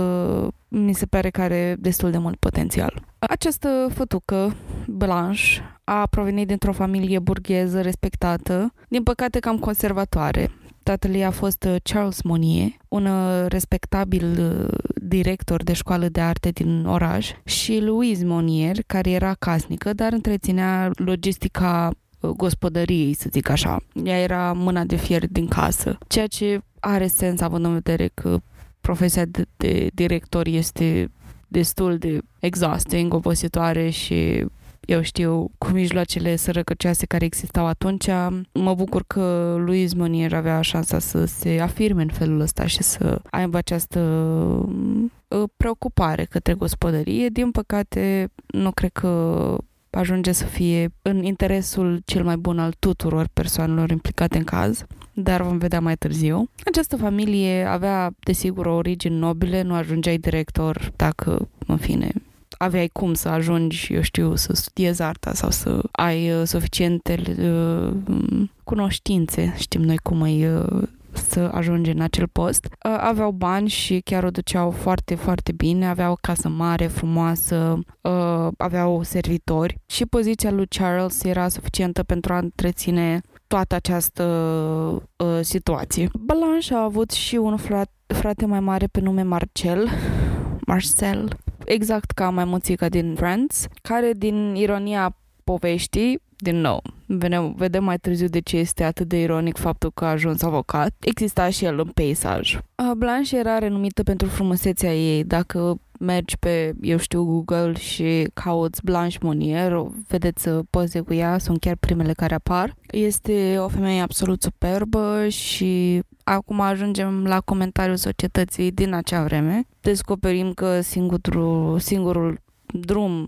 mi 0.67 0.94
se 0.94 1.05
pare 1.05 1.29
că 1.29 1.41
are 1.41 1.75
destul 1.79 2.12
de 2.12 2.17
mult 2.17 2.36
potențial. 2.36 3.05
Această 3.20 3.88
fătucă, 3.94 4.55
Blanche, 4.88 5.62
a 5.84 6.08
provenit 6.10 6.48
dintr-o 6.48 6.72
familie 6.72 7.20
burgheză 7.20 7.82
respectată, 7.82 8.74
din 8.88 9.03
păcate 9.03 9.39
cam 9.39 9.58
conservatoare. 9.58 10.51
Tatăl 10.92 11.13
ei 11.13 11.25
a 11.25 11.32
fost 11.32 11.63
uh, 11.63 11.75
Charles 11.84 12.22
Monnier, 12.22 12.70
un 12.88 13.06
uh, 13.06 13.46
respectabil 13.48 14.25
uh, 14.39 14.77
director 15.01 15.63
de 15.63 15.74
școală 15.74 16.08
de 16.10 16.22
arte 16.22 16.50
din 16.50 16.86
oraș, 16.86 17.32
și 17.44 17.80
Louise 17.80 18.25
Monnier, 18.25 18.77
care 18.88 19.10
era 19.10 19.34
casnică, 19.39 19.94
dar 19.94 20.13
întreținea 20.13 20.92
logistica 20.96 21.92
gospodăriei, 22.36 23.13
să 23.13 23.27
zic 23.32 23.50
așa. 23.50 23.77
Ea 24.04 24.20
era 24.22 24.54
mâna 24.54 24.84
de 24.84 24.96
fier 24.96 25.27
din 25.27 25.48
casă, 25.48 25.98
ceea 26.08 26.27
ce 26.27 26.60
are 26.80 27.08
sens 27.08 27.42
având 27.42 27.65
în 27.65 27.74
vedere 27.74 28.10
că 28.13 28.39
profesia 28.82 29.25
de, 29.25 29.46
de 29.58 29.89
director 29.94 30.48
este 30.48 31.12
destul 31.48 31.98
de 31.98 32.20
exhausting, 32.39 33.13
obositoare 33.13 33.89
și 33.89 34.46
eu 34.86 35.01
știu, 35.01 35.51
cu 35.58 35.68
mijloacele 35.68 36.36
sărăcăcioase 36.36 37.06
care 37.06 37.25
existau 37.25 37.65
atunci, 37.65 38.08
mă 38.51 38.74
bucur 38.74 39.04
că 39.08 39.56
Luis 39.58 39.94
Monier 39.94 40.34
avea 40.34 40.62
șansa 40.62 41.00
să 41.00 41.25
se 41.25 41.60
afirme 41.60 42.01
în 42.01 42.10
felul 42.10 42.39
ăsta 42.39 42.65
și 42.65 42.84
să 42.84 43.22
aibă 43.30 43.58
această 43.58 44.00
uh, 44.00 45.44
preocupare 45.58 46.24
către 46.24 46.54
gospodărie. 46.54 47.27
Din 47.27 47.51
păcate, 47.51 48.32
nu 48.46 48.72
cred 48.72 48.92
că 48.92 49.58
ajunge 49.89 50.32
să 50.32 50.46
fie 50.46 50.94
în 51.01 51.24
interesul 51.24 52.01
cel 52.06 52.24
mai 52.24 52.38
bun 52.38 52.60
al 52.60 52.74
tuturor 52.80 53.27
persoanelor 53.34 53.89
implicate 53.89 54.38
în 54.38 54.44
caz 54.44 54.86
dar 55.15 55.42
vom 55.42 55.58
vedea 55.58 55.80
mai 55.80 55.96
târziu. 55.96 56.50
Această 56.65 56.96
familie 56.96 57.63
avea, 57.63 58.12
desigur, 58.20 58.65
o 58.65 58.74
origine 58.74 59.15
nobile, 59.15 59.62
nu 59.62 59.74
ajungeai 59.74 60.18
director 60.18 60.92
dacă, 60.96 61.48
în 61.68 61.77
fine, 61.77 62.12
aveai 62.58 62.90
cum 62.94 63.14
să 63.14 63.30
ajungi, 63.30 63.94
eu 63.94 64.02
știu, 64.02 64.36
să 64.36 64.54
studiezi 64.54 65.02
arta 65.02 65.34
sau 65.34 65.50
să 65.50 65.82
ai 65.92 66.32
uh, 66.32 66.46
suficiente 66.46 67.22
uh, 67.40 67.94
cunoștințe, 68.64 69.54
știm 69.58 69.82
noi 69.82 69.98
cum 69.98 70.22
ai 70.22 70.48
uh, 70.48 70.84
să 71.16 71.50
ajungi 71.54 71.90
în 71.90 72.02
acel 72.02 72.28
post. 72.28 72.66
Uh, 72.66 72.98
aveau 73.00 73.32
bani 73.32 73.68
și 73.68 74.00
chiar 74.00 74.24
o 74.24 74.30
duceau 74.30 74.72
foarte, 74.72 75.16
foarte 75.16 75.52
bine, 75.52 75.88
aveau 75.88 76.12
o 76.12 76.18
casă 76.22 76.50
mare, 76.50 76.88
frumoasă, 76.88 77.80
uh, 78.02 78.48
aveau 78.58 79.04
servitori 79.04 79.78
și 79.86 80.06
poziția 80.06 80.52
lui 80.52 80.68
Charles 80.68 81.24
era 81.24 81.48
suficientă 81.48 82.04
pentru 82.04 82.34
a 82.34 82.38
întreține 82.38 83.22
toată 83.48 83.76
această 83.76 84.24
uh, 85.18 85.40
situație. 85.42 86.10
Blanche 86.20 86.74
a 86.74 86.84
avut 86.84 87.12
și 87.12 87.36
un 87.36 87.58
frate, 87.58 87.92
frate 88.08 88.46
mai 88.46 88.60
mare 88.60 88.86
pe 88.86 89.00
nume 89.00 89.22
Marcel, 89.22 89.90
Marcel, 90.66 91.38
exact 91.66 92.12
ca 92.12 92.30
maimuțica 92.30 92.90
din 92.90 93.16
Friends, 93.16 93.68
care 93.82 94.12
din 94.18 94.56
ironia 94.56 95.16
poveștii, 95.44 96.22
din 96.38 96.60
nou, 96.60 96.82
vedem 97.56 97.84
mai 97.84 97.98
târziu 97.98 98.28
de 98.28 98.40
ce 98.40 98.58
este 98.58 98.84
atât 98.84 99.08
de 99.08 99.22
ironic 99.22 99.58
faptul 99.58 99.92
că 99.92 100.06
a 100.06 100.10
ajuns 100.10 100.42
avocat, 100.42 100.94
exista 101.00 101.50
și 101.50 101.66
el 101.66 101.80
în 101.80 101.88
peisaj. 101.94 102.58
Blanche 102.98 103.38
era 103.38 103.58
renumită 103.58 104.04
pentru 104.04 104.28
frumusețea 104.28 104.96
ei. 104.96 105.24
Dacă 105.24 105.80
mergi 106.00 106.38
pe, 106.38 106.74
eu 106.82 106.98
știu, 106.98 107.24
Google 107.24 107.74
și 107.74 108.28
cauți 108.34 108.84
Blanche 108.84 109.18
Monnier, 109.22 109.86
vedeți 110.08 110.50
poze 110.50 111.00
cu 111.00 111.14
ea, 111.14 111.38
sunt 111.38 111.60
chiar 111.60 111.75
primele 111.80 112.14
care 112.14 112.34
apar. 112.34 112.75
Este 112.92 113.58
o 113.60 113.68
femeie 113.68 114.02
absolut 114.02 114.42
superbă 114.42 115.28
și 115.28 116.02
acum 116.24 116.60
ajungem 116.60 117.24
la 117.25 117.40
comentariul 117.40 117.96
societății 117.96 118.72
din 118.72 118.94
acea 118.94 119.24
vreme. 119.24 119.68
Descoperim 119.82 120.54
că 120.54 120.82
singurul, 120.82 121.80
singurul 121.80 122.44
drum 122.72 123.28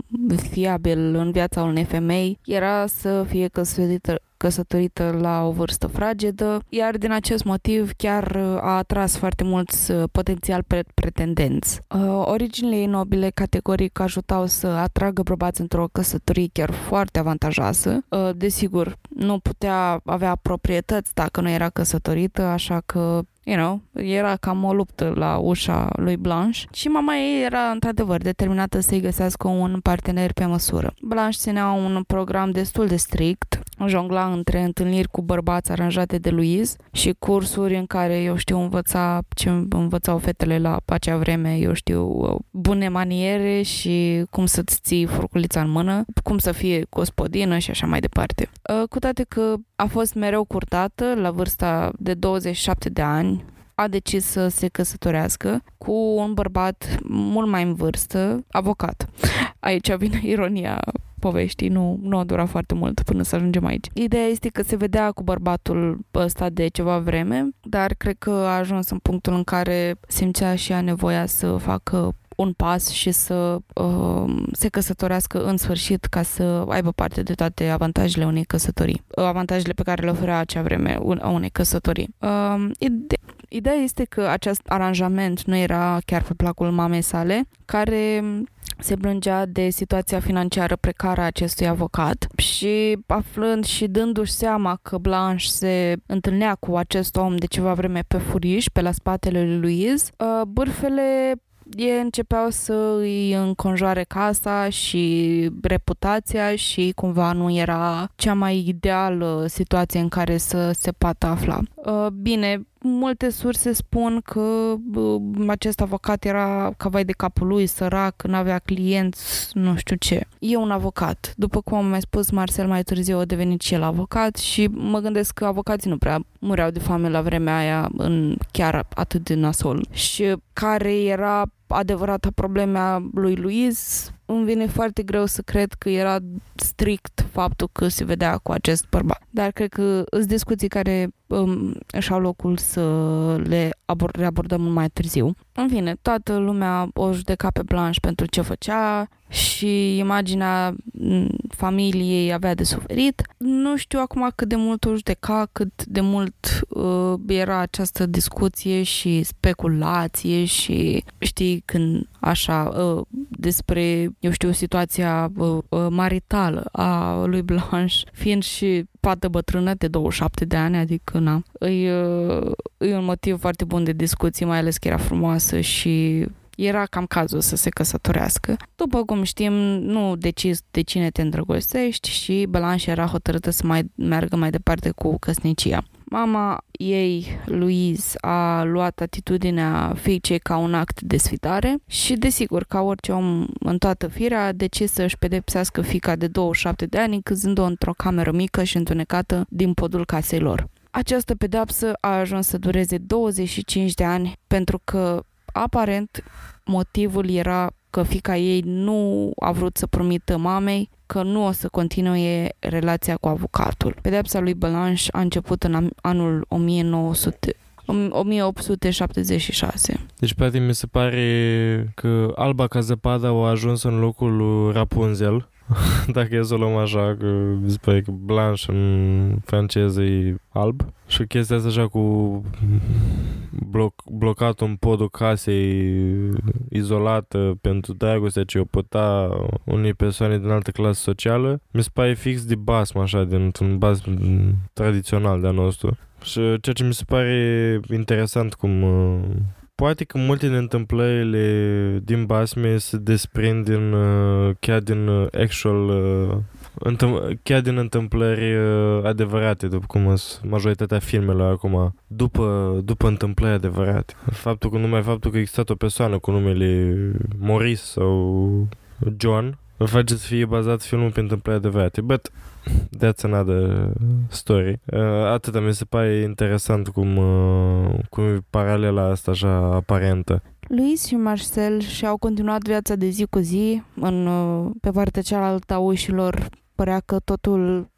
fiabil 0.50 1.16
în 1.16 1.32
viața 1.32 1.64
unei 1.64 1.84
femei 1.84 2.40
era 2.46 2.86
să 2.88 3.26
fie 3.28 3.48
căsătorită, 3.48 4.22
căsătorită 4.38 5.18
la 5.22 5.44
o 5.44 5.52
vârstă 5.52 5.88
fragedă, 5.88 6.62
iar 6.70 6.98
din 6.98 7.12
acest 7.12 7.44
motiv 7.44 7.92
chiar 7.98 8.36
a 8.62 8.78
atras 8.78 9.18
foarte 9.18 9.44
mulți 9.44 9.92
uh, 9.92 10.04
potențial 10.12 10.64
pretendenți. 10.94 11.80
Uh, 11.90 12.24
originile 12.26 12.76
ei 12.76 12.86
nobile 12.86 13.30
categoric 13.30 14.00
ajutau 14.00 14.46
să 14.46 14.68
atragă 14.68 15.22
bărbați 15.22 15.62
într-o 15.62 15.88
căsătorie 15.92 16.48
chiar 16.54 16.72
foarte 16.72 17.20
avantajoasă. 17.20 18.00
Uh, 18.10 18.30
desigur, 18.36 18.98
nu 19.10 19.40
putea 19.40 20.02
avea 20.06 20.36
proprietăți 20.42 21.14
dacă 21.14 21.42
nu 21.42 21.50
era 21.50 21.70
căsătorită, 21.70 22.42
așa 22.42 22.82
că 22.86 23.22
you 23.48 23.56
know, 23.56 23.82
era 23.94 24.36
cam 24.36 24.64
o 24.64 24.74
luptă 24.74 25.14
la 25.16 25.38
ușa 25.38 25.90
lui 25.96 26.18
Blanche 26.18 26.60
și 26.74 26.88
mama 26.88 27.16
ei 27.16 27.44
era 27.44 27.60
într-adevăr 27.60 28.22
determinată 28.22 28.80
să-i 28.80 29.02
găsească 29.02 29.48
un 29.48 29.80
partener 29.80 30.34
pe 30.34 30.46
măsură. 30.46 30.94
Blanche 31.02 31.38
ținea 31.38 31.70
un 31.70 32.04
program 32.08 32.52
destul 32.52 32.88
de 32.88 32.96
strict, 32.96 33.57
jongla 33.88 34.32
între 34.32 34.62
întâlniri 34.62 35.08
cu 35.08 35.22
bărbați 35.22 35.72
aranjate 35.72 36.18
de 36.18 36.30
Louise 36.30 36.76
și 36.92 37.16
cursuri 37.20 37.78
în 37.78 37.86
care, 37.86 38.22
eu 38.22 38.36
știu, 38.36 38.60
învăța 38.60 39.22
ce 39.36 39.50
învățau 39.70 40.18
fetele 40.18 40.60
la 40.60 40.80
acea 40.86 41.18
vreme, 41.18 41.56
eu 41.56 41.74
știu, 41.74 42.28
bune 42.52 42.90
maniere 42.90 43.62
și 43.62 44.24
cum 44.30 44.46
să-ți 44.46 44.80
ții 44.82 45.06
furculița 45.06 45.62
în 45.62 45.70
mână, 45.70 46.06
cum 46.24 46.38
să 46.38 46.52
fie 46.52 46.86
gospodină 46.90 47.58
și 47.58 47.70
așa 47.70 47.86
mai 47.86 48.00
departe. 48.00 48.50
Cu 48.90 49.00
toate 49.00 49.26
că 49.28 49.56
a 49.76 49.86
fost 49.86 50.14
mereu 50.14 50.44
curtată 50.44 51.14
la 51.16 51.32
vârsta 51.32 51.92
de 52.00 52.14
27 52.14 52.90
de 52.90 53.02
ani, 53.02 53.46
a 53.76 53.88
decis 53.88 54.26
să 54.26 54.48
se 54.48 54.68
căsătorească 54.68 55.64
cu 55.78 55.92
un 55.92 56.34
bărbat 56.34 56.98
mult 57.10 57.50
mai 57.50 57.64
în 57.64 57.74
vârstă, 57.74 58.46
avocat. 58.52 59.10
Aici 59.60 59.94
vine 59.94 60.20
ironia 60.24 60.80
poveștii, 61.20 61.70
nu, 61.70 62.00
nu 62.02 62.18
a 62.18 62.24
durat 62.24 62.50
foarte 62.50 62.74
mult 62.74 63.02
până 63.02 63.24
să 63.24 63.36
ajungem 63.36 63.66
aici. 63.66 63.88
Ideea 63.94 64.26
este 64.26 64.50
că 64.50 64.64
se 64.64 64.76
vedea 64.76 65.12
cu 65.12 65.24
bărbatul 65.24 66.00
ăsta 66.16 66.50
de 66.50 66.68
ceva 66.68 67.00
vreme, 67.00 67.50
dar 67.62 67.94
cred 67.94 68.16
că 68.18 68.30
a 68.32 68.58
ajuns 68.58 68.90
în 68.90 68.98
punctul 68.98 69.34
în 69.34 69.44
care 69.44 69.96
simțea 70.08 70.56
și 70.56 70.72
ea 70.72 70.82
nevoia 70.82 71.26
să 71.26 71.58
facă 71.58 72.16
un 72.38 72.54
pas 72.54 72.90
și 72.90 73.12
să 73.12 73.58
uh, 73.76 74.44
se 74.52 74.70
căsătorească 74.70 75.46
în 75.46 75.58
sfârșit 75.58 76.06
ca 76.06 76.22
să 76.22 76.66
aibă 76.68 76.92
parte 76.92 77.22
de 77.22 77.34
toate 77.34 77.70
avantajele 77.70 78.26
unei 78.26 78.44
căsătorii, 78.44 79.04
avantajele 79.16 79.74
pe 79.74 79.84
care 79.84 80.04
le 80.04 80.10
oferea 80.10 80.38
acea 80.38 80.62
vreme 80.62 81.00
a 81.22 81.30
unei 81.30 81.50
căsătorii. 81.50 82.16
Uh, 82.18 82.70
ide- 82.80 83.18
ideea 83.50 83.76
este 83.76 84.04
că 84.04 84.22
acest 84.22 84.62
aranjament 84.66 85.44
nu 85.44 85.56
era 85.56 85.98
chiar 86.06 86.22
pe 86.22 86.34
placul 86.34 86.72
mamei 86.72 87.02
sale, 87.02 87.48
care 87.66 88.24
se 88.80 88.96
plângea 88.96 89.46
de 89.46 89.70
situația 89.70 90.20
financiară 90.20 90.76
precară 90.76 91.22
a 91.22 91.26
acestui 91.26 91.68
avocat 91.68 92.28
și 92.38 92.98
aflând 93.08 93.66
și 93.66 93.88
dându-și 93.88 94.32
seama 94.32 94.80
că 94.82 94.98
Blanche 94.98 95.46
se 95.48 95.96
întâlnea 96.06 96.56
cu 96.56 96.76
acest 96.76 97.16
om 97.16 97.36
de 97.36 97.46
ceva 97.46 97.74
vreme 97.74 98.04
pe 98.08 98.18
furiș, 98.18 98.66
pe 98.74 98.82
la 98.82 98.92
spatele 98.92 99.46
lui 99.46 99.60
Louise, 99.60 100.12
uh, 100.18 100.42
bârfele 100.48 101.36
e 101.76 102.00
începeau 102.00 102.50
să 102.50 102.96
îi 103.00 103.34
înconjoare 103.34 104.04
casa 104.04 104.70
și 104.70 105.50
reputația 105.62 106.56
și 106.56 106.92
cumva 106.96 107.32
nu 107.32 107.52
era 107.52 108.10
cea 108.16 108.34
mai 108.34 108.64
ideală 108.68 109.46
situație 109.48 110.00
în 110.00 110.10
care 110.10 110.38
să 110.38 110.72
se 110.72 110.92
poată 110.92 111.26
afla. 111.26 111.60
Uh, 111.92 112.08
bine, 112.22 112.68
multe 112.82 113.30
surse 113.30 113.74
spun 113.74 114.22
că 114.24 114.76
bă, 114.80 115.18
acest 115.48 115.82
avocat 115.82 116.24
era 116.26 116.72
ca 116.78 116.90
vai 116.90 117.06
de 117.06 117.12
capul 117.12 117.48
lui, 117.48 117.66
sărac, 117.66 118.24
nu 118.24 118.36
avea 118.36 118.60
clienți, 118.60 119.50
nu 119.54 119.76
știu 119.76 119.96
ce. 119.96 120.22
E 120.40 120.56
un 120.56 120.72
avocat. 120.72 121.34
După 121.38 121.62
cum 121.62 121.78
am 121.78 121.86
mai 121.86 122.02
spus, 122.02 122.30
Marcel 122.30 122.68
mai 122.68 122.84
târziu 122.84 123.18
a 123.18 123.26
devenit 123.26 123.62
și 123.62 123.74
el 123.74 123.84
avocat 123.84 124.36
și 124.36 124.68
mă 124.68 125.00
gândesc 125.00 125.34
că 125.34 125.46
avocații 125.46 125.90
nu 125.90 125.98
prea 125.98 126.20
mureau 126.40 126.70
de 126.70 126.80
foame 126.80 127.10
la 127.10 127.22
vremea 127.22 127.58
aia 127.58 127.90
în 127.98 128.38
chiar 128.52 128.88
atât 128.96 129.24
de 129.24 129.34
nasol. 129.34 129.88
Și 129.92 130.36
care 130.54 131.04
era 131.04 131.44
adevărata 131.68 132.30
problema 132.36 133.10
lui 133.14 133.36
Luiz, 133.36 134.12
îmi 134.26 134.46
vine 134.46 134.68
foarte 134.68 135.04
greu 135.04 135.26
să 135.26 135.42
cred 135.42 135.74
că 135.74 135.90
era 135.90 136.18
strict 136.56 137.26
faptul 137.32 137.70
că 137.72 137.88
se 137.88 138.04
vedea 138.04 138.38
cu 138.38 138.52
acest 138.52 138.86
bărbat. 138.90 139.22
Dar 139.30 139.52
cred 139.52 139.70
că 139.70 140.04
sunt 140.12 140.28
discuții 140.28 140.68
care 140.68 141.08
um, 141.28 141.76
își 141.92 142.12
au 142.12 142.20
locul 142.20 142.58
să 142.58 142.82
le 143.44 143.70
abord- 143.86 144.24
abordăm 144.24 144.62
mai 144.62 144.88
târziu. 144.88 145.36
În 145.60 145.68
fine, 145.68 145.96
toată 146.02 146.38
lumea 146.38 146.90
o 146.94 147.14
judeca 147.14 147.50
pe 147.50 147.62
Blanche 147.66 148.00
pentru 148.02 148.26
ce 148.26 148.42
făcea 148.42 149.08
și 149.30 149.98
imaginea 149.98 150.76
familiei 151.50 152.34
avea 152.34 152.54
de 152.54 152.64
suferit. 152.64 153.22
Nu 153.38 153.78
știu 153.78 154.00
acum 154.00 154.32
cât 154.36 154.48
de 154.48 154.56
mult 154.56 154.86
o 154.86 154.96
judeca, 154.96 155.48
cât 155.52 155.86
de 155.86 156.02
mult 156.02 156.62
uh, 156.70 157.14
era 157.28 157.58
această 157.58 158.06
discuție 158.06 158.84
și 158.84 159.24
speculație 159.24 160.46
și 160.46 161.04
știi 161.18 161.64
când 161.66 162.08
așa 162.28 162.64
uh, 162.64 163.06
despre, 163.30 164.10
eu 164.20 164.32
știu, 164.32 164.52
situația 164.52 165.32
uh, 165.38 165.58
uh, 165.70 165.88
maritală 165.90 166.70
a 166.72 167.24
lui 167.26 167.42
Blanche, 167.42 167.96
fiind 168.12 168.44
și 168.44 168.84
fată 169.00 169.28
bătrână 169.28 169.74
de 169.74 169.88
27 169.88 170.46
de 170.46 170.56
ani, 170.56 170.78
adică 170.78 171.20
na, 171.20 171.44
e, 171.60 171.88
e 172.78 172.96
un 172.96 173.06
motiv 173.06 173.40
foarte 173.40 173.64
bun 173.64 173.84
de 173.84 173.92
discuții, 173.92 174.46
mai 174.46 174.58
ales 174.58 174.78
că 174.78 174.88
era 174.88 174.98
frumoasă 174.98 175.60
și 175.60 176.26
era 176.58 176.86
cam 176.86 177.06
cazul 177.06 177.42
să 177.42 177.56
se 177.56 177.70
căsătorească. 177.70 178.56
După 178.76 179.04
cum 179.04 179.24
știm, 179.24 179.54
nu 179.82 180.16
decizi 180.16 180.62
de 180.72 180.82
cine 180.82 181.10
te 181.10 181.22
îndrăgostești 181.22 182.10
și 182.10 182.46
Blanche 182.50 182.92
era 182.92 183.06
hotărâtă 183.06 183.50
să 183.50 183.66
mai 183.66 183.92
meargă 183.96 184.36
mai 184.36 184.50
departe 184.50 184.92
cu 184.96 185.18
căsnicia. 185.20 185.84
Mama 186.10 186.64
ei, 186.72 187.40
Louise, 187.46 188.18
a 188.22 188.64
luat 188.64 189.02
atitudinea 189.02 189.94
fiicei 189.96 190.40
ca 190.40 190.58
un 190.58 190.74
act 190.74 191.02
de 191.02 191.18
sfidare 191.18 191.78
și, 191.88 192.14
desigur, 192.14 192.64
ca 192.64 192.82
orice 192.82 193.12
om 193.12 193.48
în 193.60 193.78
toată 193.78 194.08
firea, 194.08 194.46
a 194.46 194.52
decis 194.52 194.92
să-și 194.92 195.18
pedepsească 195.18 195.82
fica 195.82 196.16
de 196.16 196.28
27 196.28 196.86
de 196.86 196.98
ani, 196.98 197.16
încăzând-o 197.16 197.64
într-o 197.64 197.94
cameră 197.98 198.32
mică 198.32 198.64
și 198.64 198.78
întunecată 198.78 199.46
din 199.50 199.74
podul 199.74 200.06
casei 200.06 200.40
lor. 200.40 200.68
Această 200.92 201.36
pedapsă 201.36 201.94
a 202.02 202.18
ajuns 202.18 202.48
să 202.48 202.58
dureze 202.58 202.98
25 202.98 203.94
de 203.94 204.04
ani 204.04 204.34
pentru 204.48 204.82
că, 204.84 205.24
aparent, 205.54 206.24
motivul 206.66 207.30
era 207.30 207.72
că 207.90 208.04
fica 208.04 208.38
ei 208.38 208.62
nu 208.66 209.32
a 209.40 209.52
vrut 209.52 209.78
să 209.78 209.88
promită 209.88 210.38
mamei 210.38 210.90
că 211.08 211.24
nu 211.24 211.46
o 211.46 211.52
să 211.52 211.68
continue 211.68 212.50
relația 212.60 213.16
cu 213.16 213.28
avocatul. 213.28 213.96
Pedepsa 214.02 214.40
lui 214.40 214.54
Blanche 214.54 215.04
a 215.12 215.20
început 215.20 215.64
în 215.64 215.90
anul 216.02 216.46
1900, 216.48 217.56
1876. 218.10 220.00
Deci, 220.20 220.34
practic, 220.34 220.62
mi 220.62 220.74
se 220.74 220.88
pare 220.88 221.92
că 221.96 222.34
Alba 222.36 222.68
ca 222.68 222.80
zăpada 222.80 223.28
a 223.28 223.50
ajuns 223.50 223.84
în 223.84 224.00
locul 224.00 224.36
lui 224.36 224.74
Rapunzel, 224.74 225.48
dacă 226.18 226.36
e 226.36 226.44
să 226.44 226.54
o 226.54 226.58
luăm 226.58 226.76
așa, 226.76 227.16
că 227.20 227.26
mi 227.62 227.70
se 227.70 227.78
pare 227.82 228.02
că 228.02 228.12
Blanche 228.12 228.72
în 228.72 229.38
franceză 229.46 230.02
e 230.02 230.36
alb. 230.50 230.82
Și 231.08 231.26
chestia 231.26 231.56
asta 231.56 231.68
așa 231.68 231.88
cu 231.88 232.44
bloc, 233.70 233.94
blocat 234.12 234.60
în 234.60 234.76
podul 234.76 235.10
casei 235.10 235.94
izolată 236.70 237.58
pentru 237.62 237.94
dragostea 237.94 238.44
ce 238.44 238.60
o 238.60 238.64
putea 238.64 239.30
unei 239.64 239.94
persoane 239.94 240.40
din 240.40 240.50
altă 240.50 240.72
clasă 240.72 241.02
socială, 241.02 241.62
mi 241.72 241.84
se 241.84 241.90
pare 241.94 242.14
fix 242.14 242.46
de 242.46 242.56
basm 242.56 242.98
așa, 242.98 243.24
dintr-un 243.24 243.78
basm 243.78 244.12
tradițional 244.74 245.42
de-a 245.42 245.52
nostru. 245.52 245.98
Și 246.24 246.34
ceea 246.34 246.76
ce 246.76 246.84
mi 246.84 246.94
se 246.94 247.04
pare 247.08 247.80
interesant 247.92 248.54
cum 248.54 248.82
uh, 248.82 249.20
poate 249.82 250.04
că 250.04 250.18
multe 250.18 250.48
din 250.48 250.56
întâmplările 250.56 252.00
din 252.04 252.26
basme 252.26 252.78
se 252.78 252.98
desprind 252.98 253.66
din, 253.66 253.94
uh, 253.94 254.56
chiar 254.60 254.80
din 254.80 255.08
uh, 255.08 255.28
actual 255.42 255.90
întâm- 256.74 257.40
chiar 257.44 257.62
din 257.62 257.78
întâmplări 257.78 258.58
adevărate, 259.04 259.68
după 259.68 259.86
cum 259.88 260.16
sunt 260.16 260.52
majoritatea 260.52 261.00
filmelor 261.00 261.52
acum, 261.52 261.96
după, 262.08 262.78
după 262.84 263.08
întâmplări 263.08 263.54
adevărate. 263.54 264.14
Faptul 264.32 264.70
că 264.70 264.78
numai 264.78 265.02
faptul 265.02 265.32
că 265.32 265.38
există 265.38 265.64
o 265.68 265.76
persoană 265.76 266.20
cu 266.20 266.32
numele 266.32 266.96
Maurice 267.40 267.82
sau 267.82 268.68
John 269.18 269.58
îl 269.78 269.88
face 269.88 270.16
să 270.16 270.28
fie 270.28 270.46
bazat 270.46 270.82
filmul 270.82 271.12
pe 271.12 271.20
întâmplări 271.20 271.58
adevărate. 271.58 272.02
But 272.02 272.32
that's 272.98 273.22
another 273.22 273.94
story. 274.30 274.80
Uh, 274.86 275.00
atâta 275.32 275.60
mi 275.60 275.74
se 275.74 275.86
pare 275.86 276.16
interesant 276.16 276.88
cum, 276.88 277.18
uh, 277.18 278.00
cum 278.10 278.24
e 278.24 278.40
paralela 278.50 279.10
asta 279.10 279.32
așa 279.32 279.58
aparentă. 279.58 280.42
Luis 280.68 281.06
și 281.06 281.16
Marcel 281.16 281.80
și-au 281.80 282.18
continuat 282.18 282.62
viața 282.62 282.96
de 282.96 283.08
zi 283.08 283.26
cu 283.30 283.40
zi. 283.40 283.82
În, 283.96 284.28
uh, 284.28 284.72
pe 284.82 284.92
partea 284.92 285.22
cealaltă 285.22 285.74
a 285.74 285.78
ușilor 285.78 286.50
părea 286.76 287.00
că 287.00 287.20
totul 287.20 287.90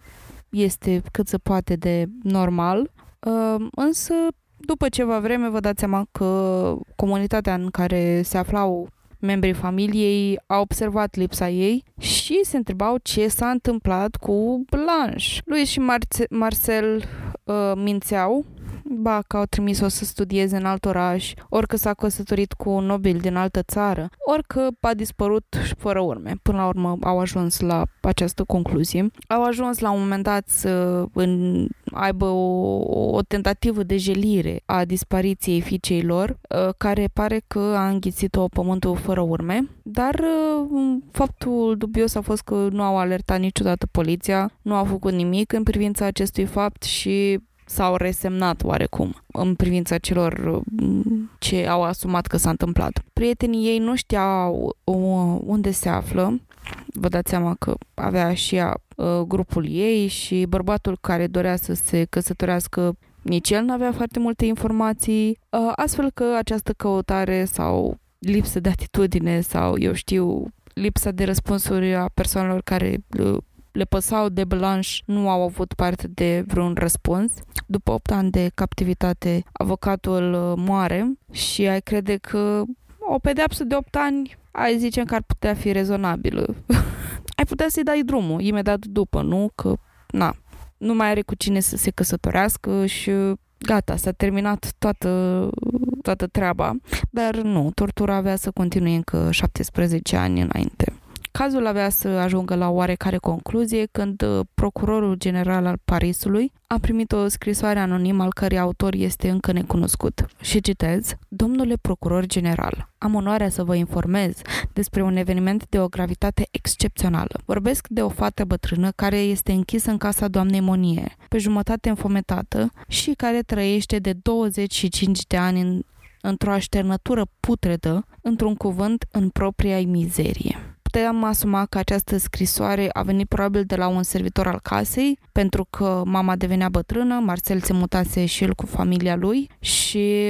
este 0.49 1.01
cât 1.11 1.27
se 1.27 1.37
poate 1.37 1.75
de 1.75 2.05
normal. 2.23 2.91
Uh, 3.19 3.65
însă, 3.75 4.13
după 4.57 4.89
ceva 4.89 5.19
vreme, 5.19 5.49
vă 5.49 5.59
dați 5.59 5.79
seama 5.79 6.05
că 6.11 6.75
comunitatea 6.95 7.53
în 7.53 7.69
care 7.69 8.21
se 8.21 8.37
aflau 8.37 8.89
membrii 9.19 9.53
familiei 9.53 10.39
au 10.47 10.61
observat 10.61 11.15
lipsa 11.15 11.49
ei 11.49 11.83
și 11.99 12.39
se 12.43 12.57
întrebau 12.57 12.97
ce 13.01 13.27
s-a 13.27 13.49
întâmplat 13.49 14.15
cu 14.15 14.65
Blanche. 14.69 15.41
Luis 15.45 15.69
și 15.69 15.79
Marce- 15.79 16.27
Marcel 16.29 17.03
uh, 17.43 17.71
mințeau 17.75 18.45
ba 18.89 19.21
că 19.27 19.37
au 19.37 19.45
trimis-o 19.45 19.87
să 19.87 20.05
studieze 20.05 20.57
în 20.57 20.65
alt 20.65 20.85
oraș, 20.85 21.33
ori 21.49 21.67
că 21.67 21.75
s-a 21.75 21.93
căsătorit 21.93 22.53
cu 22.53 22.69
un 22.69 22.85
nobil 22.85 23.17
din 23.17 23.35
altă 23.35 23.61
țară, 23.61 24.09
ori 24.19 24.43
că 24.47 24.67
a 24.79 24.93
dispărut 24.93 25.45
și 25.65 25.73
fără 25.77 25.99
urme. 25.99 26.33
Până 26.41 26.57
la 26.57 26.67
urmă 26.67 26.97
au 27.01 27.19
ajuns 27.19 27.59
la 27.59 27.83
această 28.01 28.43
concluzie. 28.43 29.11
Au 29.27 29.43
ajuns 29.43 29.79
la 29.79 29.91
un 29.91 29.99
moment 29.99 30.23
dat 30.23 30.47
să 30.47 31.03
în, 31.13 31.67
aibă 31.91 32.25
o, 32.25 32.79
o 33.11 33.21
tentativă 33.21 33.83
de 33.83 33.97
jelire 33.97 34.61
a 34.65 34.85
dispariției 34.85 35.61
fiicei 35.61 36.01
lor, 36.01 36.29
uh, 36.29 36.73
care 36.77 37.09
pare 37.13 37.41
că 37.47 37.59
a 37.59 37.87
înghițit-o 37.87 38.47
pământul 38.47 38.95
fără 38.95 39.21
urme, 39.21 39.69
dar 39.83 40.19
uh, 40.19 40.97
faptul 41.11 41.75
dubios 41.77 42.15
a 42.15 42.21
fost 42.21 42.41
că 42.41 42.67
nu 42.71 42.83
au 42.83 42.97
alertat 42.97 43.39
niciodată 43.39 43.87
poliția, 43.91 44.51
nu 44.61 44.75
au 44.75 44.85
făcut 44.85 45.13
nimic 45.13 45.53
în 45.53 45.63
privința 45.63 46.05
acestui 46.05 46.45
fapt 46.45 46.83
și 46.83 47.39
s-au 47.69 47.95
resemnat 47.95 48.63
oarecum 48.63 49.15
în 49.27 49.55
privința 49.55 49.97
celor 49.97 50.61
mm, 50.63 51.31
ce 51.39 51.67
au 51.67 51.83
asumat 51.83 52.27
că 52.27 52.37
s-a 52.37 52.49
întâmplat. 52.49 53.03
Prietenii 53.13 53.67
ei 53.67 53.79
nu 53.79 53.95
știau 53.95 54.75
unde 55.45 55.71
se 55.71 55.89
află, 55.89 56.39
vă 56.85 57.07
dați 57.07 57.29
seama 57.29 57.55
că 57.59 57.73
avea 57.93 58.33
și 58.33 58.55
ea 58.55 58.81
uh, 58.95 59.19
grupul 59.27 59.65
ei 59.69 60.07
și 60.07 60.45
bărbatul 60.49 60.97
care 61.01 61.27
dorea 61.27 61.55
să 61.55 61.73
se 61.73 62.05
căsătorească 62.09 62.97
nici 63.21 63.49
el 63.49 63.63
nu 63.63 63.73
avea 63.73 63.91
foarte 63.91 64.19
multe 64.19 64.45
informații, 64.45 65.29
uh, 65.29 65.71
astfel 65.75 66.11
că 66.13 66.35
această 66.37 66.73
căutare 66.73 67.45
sau 67.45 67.97
lipsă 68.19 68.59
de 68.59 68.69
atitudine 68.69 69.41
sau, 69.41 69.77
eu 69.77 69.93
știu, 69.93 70.47
lipsa 70.73 71.11
de 71.11 71.23
răspunsuri 71.23 71.95
a 71.95 72.09
persoanelor 72.13 72.61
care 72.61 72.97
uh, 73.19 73.37
le 73.71 73.83
păsau 73.83 74.29
de 74.29 74.43
Blanche 74.43 74.89
nu 75.05 75.29
au 75.29 75.41
avut 75.43 75.73
parte 75.73 76.07
de 76.07 76.43
vreun 76.47 76.75
răspuns. 76.77 77.33
După 77.65 77.91
8 77.91 78.11
ani 78.11 78.31
de 78.31 78.51
captivitate, 78.53 79.43
avocatul 79.51 80.33
uh, 80.33 80.63
moare 80.65 81.17
și 81.31 81.67
ai 81.67 81.81
crede 81.81 82.15
că 82.15 82.63
o 82.99 83.19
pedeapsă 83.19 83.63
de 83.63 83.75
8 83.75 83.95
ani 83.95 84.37
ai 84.51 84.77
zice 84.77 85.03
că 85.03 85.15
ar 85.15 85.23
putea 85.27 85.53
fi 85.53 85.71
rezonabilă. 85.71 86.55
ai 87.37 87.45
putea 87.47 87.65
să-i 87.69 87.83
dai 87.83 88.01
drumul 88.01 88.41
imediat 88.41 88.85
după, 88.85 89.21
nu? 89.21 89.49
Că, 89.55 89.73
na, 90.07 90.35
nu 90.77 90.93
mai 90.93 91.09
are 91.09 91.21
cu 91.21 91.35
cine 91.35 91.59
să 91.59 91.77
se 91.77 91.91
căsătorească 91.91 92.85
și 92.85 93.11
gata, 93.57 93.95
s-a 93.95 94.11
terminat 94.11 94.71
toată, 94.77 95.49
toată 96.01 96.27
treaba. 96.27 96.75
Dar 97.09 97.35
nu, 97.35 97.71
tortura 97.73 98.15
avea 98.15 98.35
să 98.35 98.51
continue 98.51 98.95
încă 98.95 99.31
17 99.31 100.15
ani 100.15 100.41
înainte 100.41 100.78
Cazul 101.39 101.67
avea 101.67 101.89
să 101.89 102.07
ajungă 102.07 102.55
la 102.55 102.69
oarecare 102.69 103.17
concluzie 103.17 103.87
când 103.91 104.21
uh, 104.21 104.39
procurorul 104.53 105.15
general 105.15 105.65
al 105.65 105.79
Parisului 105.85 106.51
a 106.67 106.77
primit 106.81 107.11
o 107.11 107.27
scrisoare 107.27 107.79
anonimă 107.79 108.23
al 108.23 108.33
cărei 108.33 108.59
autor 108.59 108.93
este 108.93 109.29
încă 109.29 109.51
necunoscut. 109.51 110.25
Și 110.41 110.61
citez, 110.61 111.13
Domnule 111.27 111.75
procuror 111.81 112.25
general, 112.25 112.89
am 112.97 113.15
onoarea 113.15 113.49
să 113.49 113.63
vă 113.63 113.75
informez 113.75 114.41
despre 114.73 115.01
un 115.01 115.15
eveniment 115.15 115.65
de 115.69 115.79
o 115.79 115.87
gravitate 115.87 116.47
excepțională. 116.51 117.39
Vorbesc 117.45 117.87
de 117.87 118.01
o 118.01 118.09
fată 118.09 118.43
bătrână 118.43 118.91
care 118.95 119.17
este 119.17 119.51
închisă 119.51 119.89
în 119.89 119.97
casa 119.97 120.27
doamnei 120.27 120.59
Monie, 120.59 121.15
pe 121.29 121.37
jumătate 121.37 121.89
înfometată 121.89 122.71
și 122.87 123.11
care 123.11 123.41
trăiește 123.41 123.99
de 123.99 124.13
25 124.13 125.25
de 125.27 125.37
ani 125.37 125.61
în 125.61 125.81
într-o 126.21 126.51
așternătură 126.51 127.25
putredă, 127.39 128.05
într-un 128.21 128.55
cuvânt, 128.55 129.05
în 129.11 129.29
propria 129.29 129.79
ei 129.79 129.85
mizerie. 129.85 130.78
Putem 130.91 131.23
asuma 131.23 131.65
că 131.65 131.77
această 131.77 132.17
scrisoare 132.17 132.89
a 132.93 133.01
venit 133.01 133.27
probabil 133.27 133.63
de 133.63 133.75
la 133.75 133.87
un 133.87 134.03
servitor 134.03 134.47
al 134.47 134.59
casei, 134.63 135.19
pentru 135.31 135.67
că 135.69 136.01
mama 136.05 136.35
devenea 136.35 136.69
bătrână, 136.69 137.19
Marcel 137.19 137.61
se 137.61 137.73
mutase 137.73 138.25
și 138.25 138.43
el 138.43 138.53
cu 138.53 138.65
familia 138.65 139.15
lui 139.15 139.49
și 139.59 140.25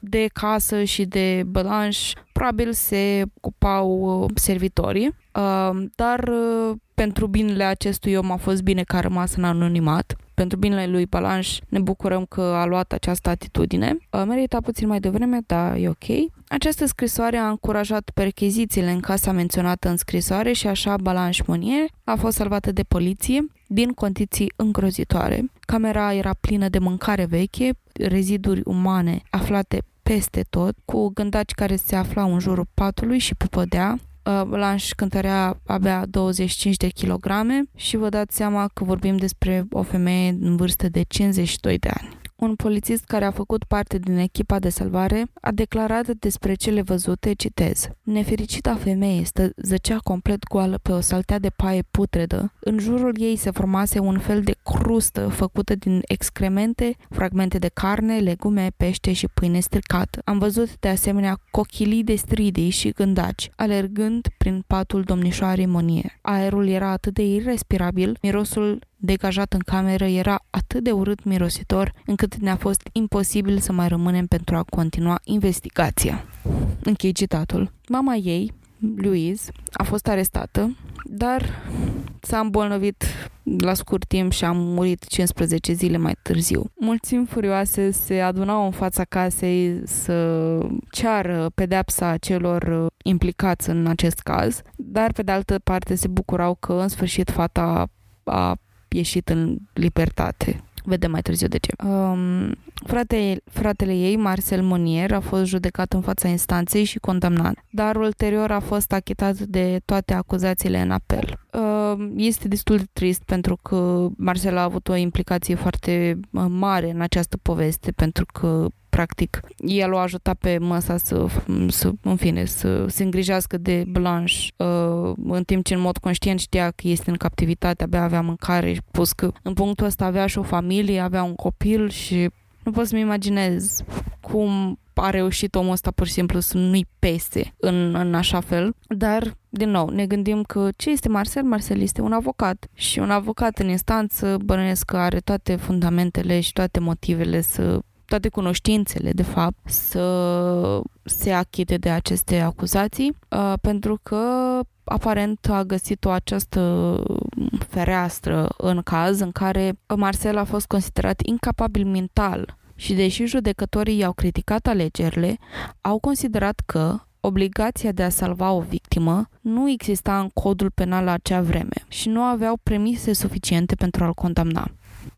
de 0.00 0.26
casă 0.32 0.84
și 0.84 1.04
de 1.04 1.42
bălanș 1.46 2.12
probabil 2.32 2.72
se 2.72 3.22
ocupau 3.34 4.26
servitorii, 4.34 5.06
uh, 5.34 5.84
dar 5.94 6.28
uh, 6.28 6.76
pentru 6.94 7.26
binele 7.26 7.64
acestui 7.64 8.14
om 8.14 8.30
a 8.30 8.36
fost 8.36 8.62
bine 8.62 8.82
că 8.82 8.96
a 8.96 9.00
rămas 9.00 9.34
în 9.34 9.44
anonimat 9.44 10.16
pentru 10.34 10.58
binele 10.58 10.86
lui 10.86 11.06
Balanș 11.06 11.58
ne 11.68 11.78
bucurăm 11.78 12.24
că 12.24 12.40
a 12.40 12.64
luat 12.64 12.92
această 12.92 13.28
atitudine. 13.28 13.96
Merita 14.26 14.60
puțin 14.60 14.88
mai 14.88 15.00
devreme, 15.00 15.40
dar 15.46 15.76
e 15.76 15.88
ok. 15.88 16.30
Această 16.48 16.86
scrisoare 16.86 17.36
a 17.36 17.48
încurajat 17.48 18.10
perchezițiile 18.14 18.90
în 18.90 19.00
casa 19.00 19.32
menționată 19.32 19.88
în 19.88 19.96
scrisoare 19.96 20.52
și 20.52 20.66
așa 20.66 20.96
Balanș 20.96 21.40
Monier 21.46 21.86
a 22.04 22.14
fost 22.14 22.36
salvată 22.36 22.72
de 22.72 22.82
poliție 22.82 23.46
din 23.66 23.90
condiții 23.90 24.52
îngrozitoare. 24.56 25.44
Camera 25.60 26.14
era 26.14 26.30
plină 26.40 26.68
de 26.68 26.78
mâncare 26.78 27.24
veche, 27.24 27.70
reziduri 27.92 28.60
umane 28.64 29.22
aflate 29.30 29.82
peste 30.02 30.44
tot, 30.50 30.74
cu 30.84 31.08
gândaci 31.08 31.50
care 31.52 31.76
se 31.76 31.96
aflau 31.96 32.32
în 32.32 32.38
jurul 32.38 32.66
patului 32.74 33.18
și 33.18 33.34
pupădea, 33.34 33.96
Uh, 33.96 34.11
Blanche 34.46 34.94
cântărea 34.96 35.60
abia 35.66 36.06
25 36.06 36.76
de 36.76 36.88
kilograme 36.88 37.62
și 37.76 37.96
vă 37.96 38.08
dați 38.08 38.36
seama 38.36 38.70
că 38.74 38.84
vorbim 38.84 39.16
despre 39.16 39.64
o 39.70 39.82
femeie 39.82 40.36
în 40.40 40.56
vârstă 40.56 40.88
de 40.88 41.02
52 41.02 41.78
de 41.78 41.88
ani. 41.88 42.20
Un 42.36 42.54
polițist 42.54 43.04
care 43.04 43.24
a 43.24 43.30
făcut 43.30 43.64
parte 43.64 43.98
din 43.98 44.16
echipa 44.16 44.58
de 44.58 44.68
salvare 44.68 45.24
a 45.40 45.50
declarat 45.50 46.06
despre 46.06 46.54
cele 46.54 46.82
văzute, 46.82 47.32
citez, 47.32 47.88
Nefericita 48.02 48.74
femeie 48.74 49.24
stă, 49.24 49.52
zăcea 49.56 49.98
complet 49.98 50.48
goală 50.48 50.78
pe 50.82 50.92
o 50.92 51.00
saltea 51.00 51.38
de 51.38 51.50
paie 51.50 51.82
putredă. 51.90 52.52
În 52.60 52.78
jurul 52.78 53.14
ei 53.18 53.36
se 53.36 53.50
formase 53.50 53.98
un 53.98 54.18
fel 54.18 54.42
de 54.42 54.54
crustă 54.64 55.28
făcută 55.28 55.74
din 55.74 56.02
excremente, 56.06 56.96
fragmente 57.10 57.58
de 57.58 57.68
carne, 57.68 58.18
legume, 58.18 58.70
pește 58.76 59.12
și 59.12 59.28
pâine 59.34 59.60
stricată. 59.60 60.20
Am 60.24 60.38
văzut 60.38 60.78
de 60.78 60.88
asemenea 60.88 61.38
cochilii 61.50 62.04
de 62.04 62.14
stridii 62.14 62.70
și 62.70 62.88
gândaci, 62.88 63.50
alergând 63.56 64.28
prin 64.38 64.64
patul 64.66 65.02
domnișoarei 65.02 65.66
Monie. 65.66 66.18
Aerul 66.22 66.68
era 66.68 66.90
atât 66.90 67.14
de 67.14 67.26
irrespirabil, 67.26 68.18
mirosul 68.22 68.78
degajat 69.02 69.52
în 69.52 69.60
cameră 69.60 70.04
era 70.04 70.44
atât 70.50 70.82
de 70.84 70.90
urât 70.90 71.24
mirositor 71.24 71.92
încât 72.06 72.36
ne-a 72.36 72.56
fost 72.56 72.88
imposibil 72.92 73.58
să 73.58 73.72
mai 73.72 73.88
rămânem 73.88 74.26
pentru 74.26 74.56
a 74.56 74.62
continua 74.62 75.20
investigația. 75.24 76.24
Închei 76.82 77.12
citatul. 77.12 77.72
Mama 77.88 78.14
ei, 78.14 78.52
Louise, 78.96 79.52
a 79.72 79.82
fost 79.82 80.08
arestată, 80.08 80.76
dar 81.04 81.62
s-a 82.20 82.38
îmbolnăvit 82.38 83.04
la 83.58 83.74
scurt 83.74 84.06
timp 84.06 84.32
și 84.32 84.44
a 84.44 84.52
murit 84.52 85.06
15 85.06 85.72
zile 85.72 85.96
mai 85.96 86.16
târziu. 86.22 86.70
Mulțimi 86.74 87.26
furioase 87.26 87.90
se 87.90 88.20
adunau 88.20 88.64
în 88.64 88.70
fața 88.70 89.04
casei 89.04 89.80
să 89.84 90.58
ceară 90.90 91.50
pedepsa 91.54 92.16
celor 92.16 92.86
implicați 93.04 93.70
în 93.70 93.86
acest 93.86 94.18
caz, 94.20 94.62
dar 94.76 95.12
pe 95.12 95.22
de 95.22 95.32
altă 95.32 95.58
parte 95.58 95.94
se 95.94 96.08
bucurau 96.08 96.54
că 96.54 96.72
în 96.72 96.88
sfârșit 96.88 97.30
fata 97.30 97.86
a 98.24 98.56
ieșit 98.92 99.28
în 99.28 99.58
libertate. 99.72 100.60
Vedem 100.84 101.10
mai 101.10 101.22
târziu 101.22 101.48
de 101.48 101.58
ce. 101.58 101.72
Um, 101.86 102.54
frate, 102.86 103.42
fratele 103.44 103.94
ei, 103.94 104.16
Marcel 104.16 104.62
Monier, 104.62 105.12
a 105.12 105.20
fost 105.20 105.44
judecat 105.44 105.92
în 105.92 106.00
fața 106.00 106.28
instanței 106.28 106.84
și 106.84 106.98
condamnat, 106.98 107.54
dar 107.70 107.96
ulterior 107.96 108.50
a 108.50 108.60
fost 108.60 108.92
achitat 108.92 109.38
de 109.38 109.80
toate 109.84 110.14
acuzațiile 110.14 110.80
în 110.80 110.90
apel. 110.90 111.38
Um, 111.52 112.12
este 112.16 112.48
destul 112.48 112.76
de 112.76 112.86
trist 112.92 113.22
pentru 113.22 113.56
că 113.62 114.08
Marcel 114.16 114.56
a 114.56 114.62
avut 114.62 114.88
o 114.88 114.94
implicație 114.94 115.54
foarte 115.54 116.20
uh, 116.30 116.44
mare 116.48 116.90
în 116.90 117.00
această 117.00 117.36
poveste, 117.36 117.90
pentru 117.90 118.24
că 118.32 118.66
practic. 118.96 119.40
El 119.56 119.92
o 119.92 119.98
ajuta 119.98 120.34
pe 120.34 120.58
măsa 120.58 120.96
să, 120.96 121.26
să 121.68 121.90
în 122.02 122.16
fine, 122.16 122.44
să 122.44 122.86
se 122.88 123.02
îngrijească 123.02 123.56
de 123.58 123.84
Blanche, 123.88 124.34
uh, 124.56 125.12
în 125.24 125.42
timp 125.44 125.64
ce 125.64 125.74
în 125.74 125.80
mod 125.80 125.98
conștient 125.98 126.40
știa 126.40 126.70
că 126.70 126.88
este 126.88 127.10
în 127.10 127.16
captivitate, 127.16 127.82
abia 127.82 128.02
avea 128.02 128.20
mâncare 128.20 128.72
și 128.72 128.80
pus 128.90 129.12
că 129.12 129.32
în 129.42 129.52
punctul 129.52 129.86
ăsta 129.86 130.04
avea 130.04 130.26
și 130.26 130.38
o 130.38 130.42
familie, 130.42 131.00
avea 131.00 131.22
un 131.22 131.34
copil 131.34 131.88
și 131.88 132.30
nu 132.64 132.72
pot 132.72 132.86
să-mi 132.86 133.00
imaginez 133.00 133.82
cum 134.20 134.78
a 134.94 135.10
reușit 135.10 135.54
omul 135.54 135.72
ăsta 135.72 135.90
pur 135.90 136.06
și 136.06 136.12
simplu 136.12 136.40
să 136.40 136.56
nu-i 136.56 136.86
pese 136.98 137.54
în, 137.56 137.94
în 137.94 138.14
așa 138.14 138.40
fel. 138.40 138.74
Dar, 138.88 139.36
din 139.48 139.70
nou, 139.70 139.88
ne 139.88 140.06
gândim 140.06 140.42
că 140.42 140.68
ce 140.76 140.90
este 140.90 141.08
Marcel? 141.08 141.42
Marcel 141.42 141.80
este 141.80 142.00
un 142.00 142.12
avocat 142.12 142.68
și 142.74 142.98
un 142.98 143.10
avocat 143.10 143.58
în 143.58 143.68
instanță 143.68 144.36
bănuiesc 144.44 144.84
că 144.84 144.96
are 144.96 145.18
toate 145.18 145.56
fundamentele 145.56 146.40
și 146.40 146.52
toate 146.52 146.80
motivele 146.80 147.40
să 147.40 147.80
toate 148.12 148.28
cunoștințele, 148.28 149.12
de 149.12 149.22
fapt, 149.22 149.68
să 149.68 150.82
se 151.04 151.32
achite 151.32 151.76
de 151.76 151.90
aceste 151.90 152.40
acuzații, 152.40 153.16
uh, 153.28 153.52
pentru 153.60 153.98
că 154.02 154.18
aparent 154.84 155.48
a 155.50 155.62
găsit 155.62 156.04
o 156.04 156.10
această 156.10 156.96
fereastră 157.68 158.48
în 158.56 158.80
caz 158.82 159.20
în 159.20 159.30
care 159.30 159.78
Marcel 159.96 160.36
a 160.38 160.44
fost 160.44 160.66
considerat 160.66 161.20
incapabil 161.20 161.86
mental 161.86 162.56
și 162.74 162.94
deși 162.94 163.24
judecătorii 163.24 163.98
i-au 163.98 164.12
criticat 164.12 164.66
alegerile, 164.66 165.38
au 165.80 165.98
considerat 165.98 166.62
că 166.66 166.98
obligația 167.20 167.92
de 167.92 168.02
a 168.02 168.08
salva 168.08 168.52
o 168.52 168.60
victimă 168.60 169.28
nu 169.40 169.70
exista 169.70 170.18
în 170.18 170.28
codul 170.28 170.70
penal 170.70 171.04
la 171.04 171.12
acea 171.12 171.40
vreme 171.40 171.84
și 171.88 172.08
nu 172.08 172.20
aveau 172.20 172.58
premise 172.62 173.12
suficiente 173.12 173.74
pentru 173.74 174.04
a-l 174.04 174.14
condamna. 174.14 174.70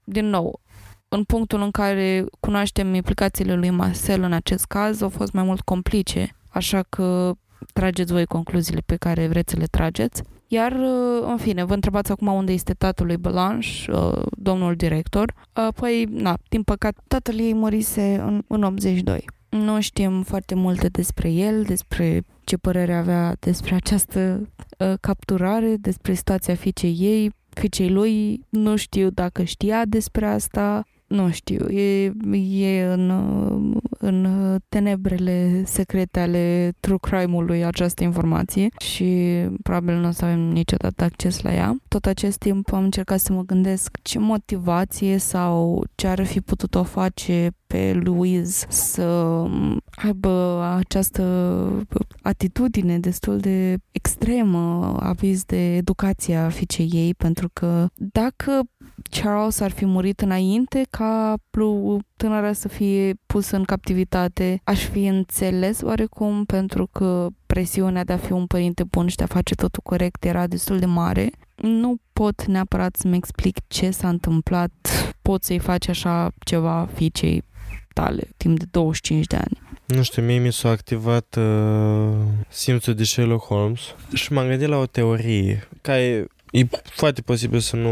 Din 0.04 0.26
nou, 0.26 0.60
în 1.14 1.24
punctul 1.24 1.62
în 1.62 1.70
care 1.70 2.24
cunoaștem 2.40 2.94
implicațiile 2.94 3.54
lui 3.54 3.70
Marcel 3.70 4.22
în 4.22 4.32
acest 4.32 4.64
caz, 4.64 5.00
au 5.00 5.08
fost 5.08 5.32
mai 5.32 5.44
mult 5.44 5.60
complice, 5.60 6.36
așa 6.48 6.82
că 6.88 7.32
trageți 7.72 8.12
voi 8.12 8.24
concluziile 8.24 8.82
pe 8.86 8.96
care 8.96 9.26
vreți 9.26 9.52
să 9.52 9.58
le 9.58 9.66
trageți. 9.66 10.22
Iar, 10.46 10.72
uh, 10.72 11.26
în 11.28 11.36
fine, 11.36 11.64
vă 11.64 11.74
întrebați 11.74 12.10
acum 12.10 12.26
unde 12.26 12.52
este 12.52 12.72
tatăl 12.72 13.06
lui 13.06 13.16
Belanș, 13.16 13.86
uh, 13.86 14.22
domnul 14.30 14.74
director. 14.74 15.34
Uh, 15.56 15.68
păi, 15.74 16.04
na, 16.10 16.38
din 16.48 16.62
păcat, 16.62 16.96
tatăl 17.08 17.38
ei 17.38 17.54
murise 17.54 18.22
în, 18.26 18.42
în 18.46 18.62
82. 18.62 19.24
Nu 19.48 19.80
știm 19.80 20.22
foarte 20.22 20.54
multe 20.54 20.88
despre 20.88 21.30
el, 21.30 21.62
despre 21.62 22.22
ce 22.44 22.56
părere 22.56 22.94
avea 22.94 23.36
despre 23.38 23.74
această 23.74 24.48
uh, 24.78 24.92
capturare, 25.00 25.76
despre 25.80 26.14
situația 26.14 26.54
fiicei 26.54 26.96
ei, 26.98 27.32
fiicei 27.48 27.90
lui. 27.90 28.44
Nu 28.48 28.76
știu 28.76 29.10
dacă 29.10 29.42
știa 29.42 29.84
despre 29.84 30.26
asta, 30.26 30.84
nu 31.14 31.30
știu, 31.30 31.68
e, 31.68 32.12
e 32.58 32.84
în, 32.84 33.10
în 33.98 34.26
tenebrele 34.68 35.62
secrete 35.64 36.20
ale 36.20 36.72
true 36.80 36.96
crime-ului 37.00 37.64
această 37.64 38.02
informație 38.02 38.68
și 38.78 39.40
probabil 39.62 39.94
nu 39.94 40.08
o 40.08 40.10
să 40.10 40.24
avem 40.24 40.40
niciodată 40.40 41.04
acces 41.04 41.42
la 41.42 41.54
ea. 41.54 41.76
Tot 41.88 42.06
acest 42.06 42.38
timp 42.38 42.72
am 42.72 42.82
încercat 42.82 43.18
să 43.18 43.32
mă 43.32 43.42
gândesc 43.42 43.96
ce 44.02 44.18
motivație 44.18 45.18
sau 45.18 45.84
ce 45.94 46.06
ar 46.06 46.24
fi 46.24 46.40
putut 46.40 46.74
o 46.74 46.82
face 46.82 47.50
pe 47.66 48.00
Louise 48.04 48.66
să 48.68 49.44
aibă 49.90 50.62
această 50.76 51.22
atitudine 52.22 52.98
destul 52.98 53.38
de 53.38 53.78
extremă 53.92 54.96
aviz 55.00 55.44
de 55.44 55.76
educația 55.76 56.48
fiicei 56.48 56.88
ei, 56.92 57.14
pentru 57.14 57.48
că 57.52 57.88
dacă 57.94 58.62
Charles 59.10 59.60
ar 59.60 59.70
fi 59.70 59.84
murit 59.84 60.20
înainte 60.20 60.86
ca 60.90 61.34
tânăra 62.16 62.52
să 62.52 62.68
fie 62.68 63.14
pusă 63.26 63.56
în 63.56 63.64
captivitate, 63.64 64.60
aș 64.64 64.84
fi 64.84 65.06
înțeles 65.06 65.80
oarecum 65.82 66.44
pentru 66.44 66.86
că 66.92 67.28
presiunea 67.46 68.04
de 68.04 68.12
a 68.12 68.16
fi 68.16 68.32
un 68.32 68.46
părinte 68.46 68.84
bun 68.84 69.08
și 69.08 69.16
de 69.16 69.22
a 69.22 69.26
face 69.26 69.54
totul 69.54 69.80
corect 69.82 70.24
era 70.24 70.46
destul 70.46 70.78
de 70.78 70.86
mare. 70.86 71.30
Nu 71.54 71.96
pot 72.12 72.44
neapărat 72.44 72.96
să-mi 72.96 73.16
explic 73.16 73.58
ce 73.66 73.90
s-a 73.90 74.08
întâmplat. 74.08 74.72
Pot 75.22 75.44
să-i 75.44 75.58
faci 75.58 75.88
așa 75.88 76.32
ceva 76.44 76.88
fiicei 76.94 77.44
tale 77.92 78.28
timp 78.36 78.58
de 78.58 78.64
25 78.70 79.26
de 79.26 79.36
ani. 79.36 79.60
nu 79.86 80.02
știu, 80.02 80.22
mie 80.22 80.38
mi 80.38 80.52
s-a 80.52 80.68
activat 80.68 81.36
uh, 81.38 82.14
simțul 82.48 82.94
de 82.94 83.04
Sherlock 83.04 83.44
Holmes 83.44 83.80
și 84.12 84.32
m-am 84.32 84.46
gândit 84.46 84.68
la 84.68 84.76
o 84.76 84.86
teorie 84.86 85.68
care 85.80 86.26
E 86.54 86.66
foarte 86.84 87.20
posibil 87.20 87.58
să 87.58 87.76
nu, 87.76 87.90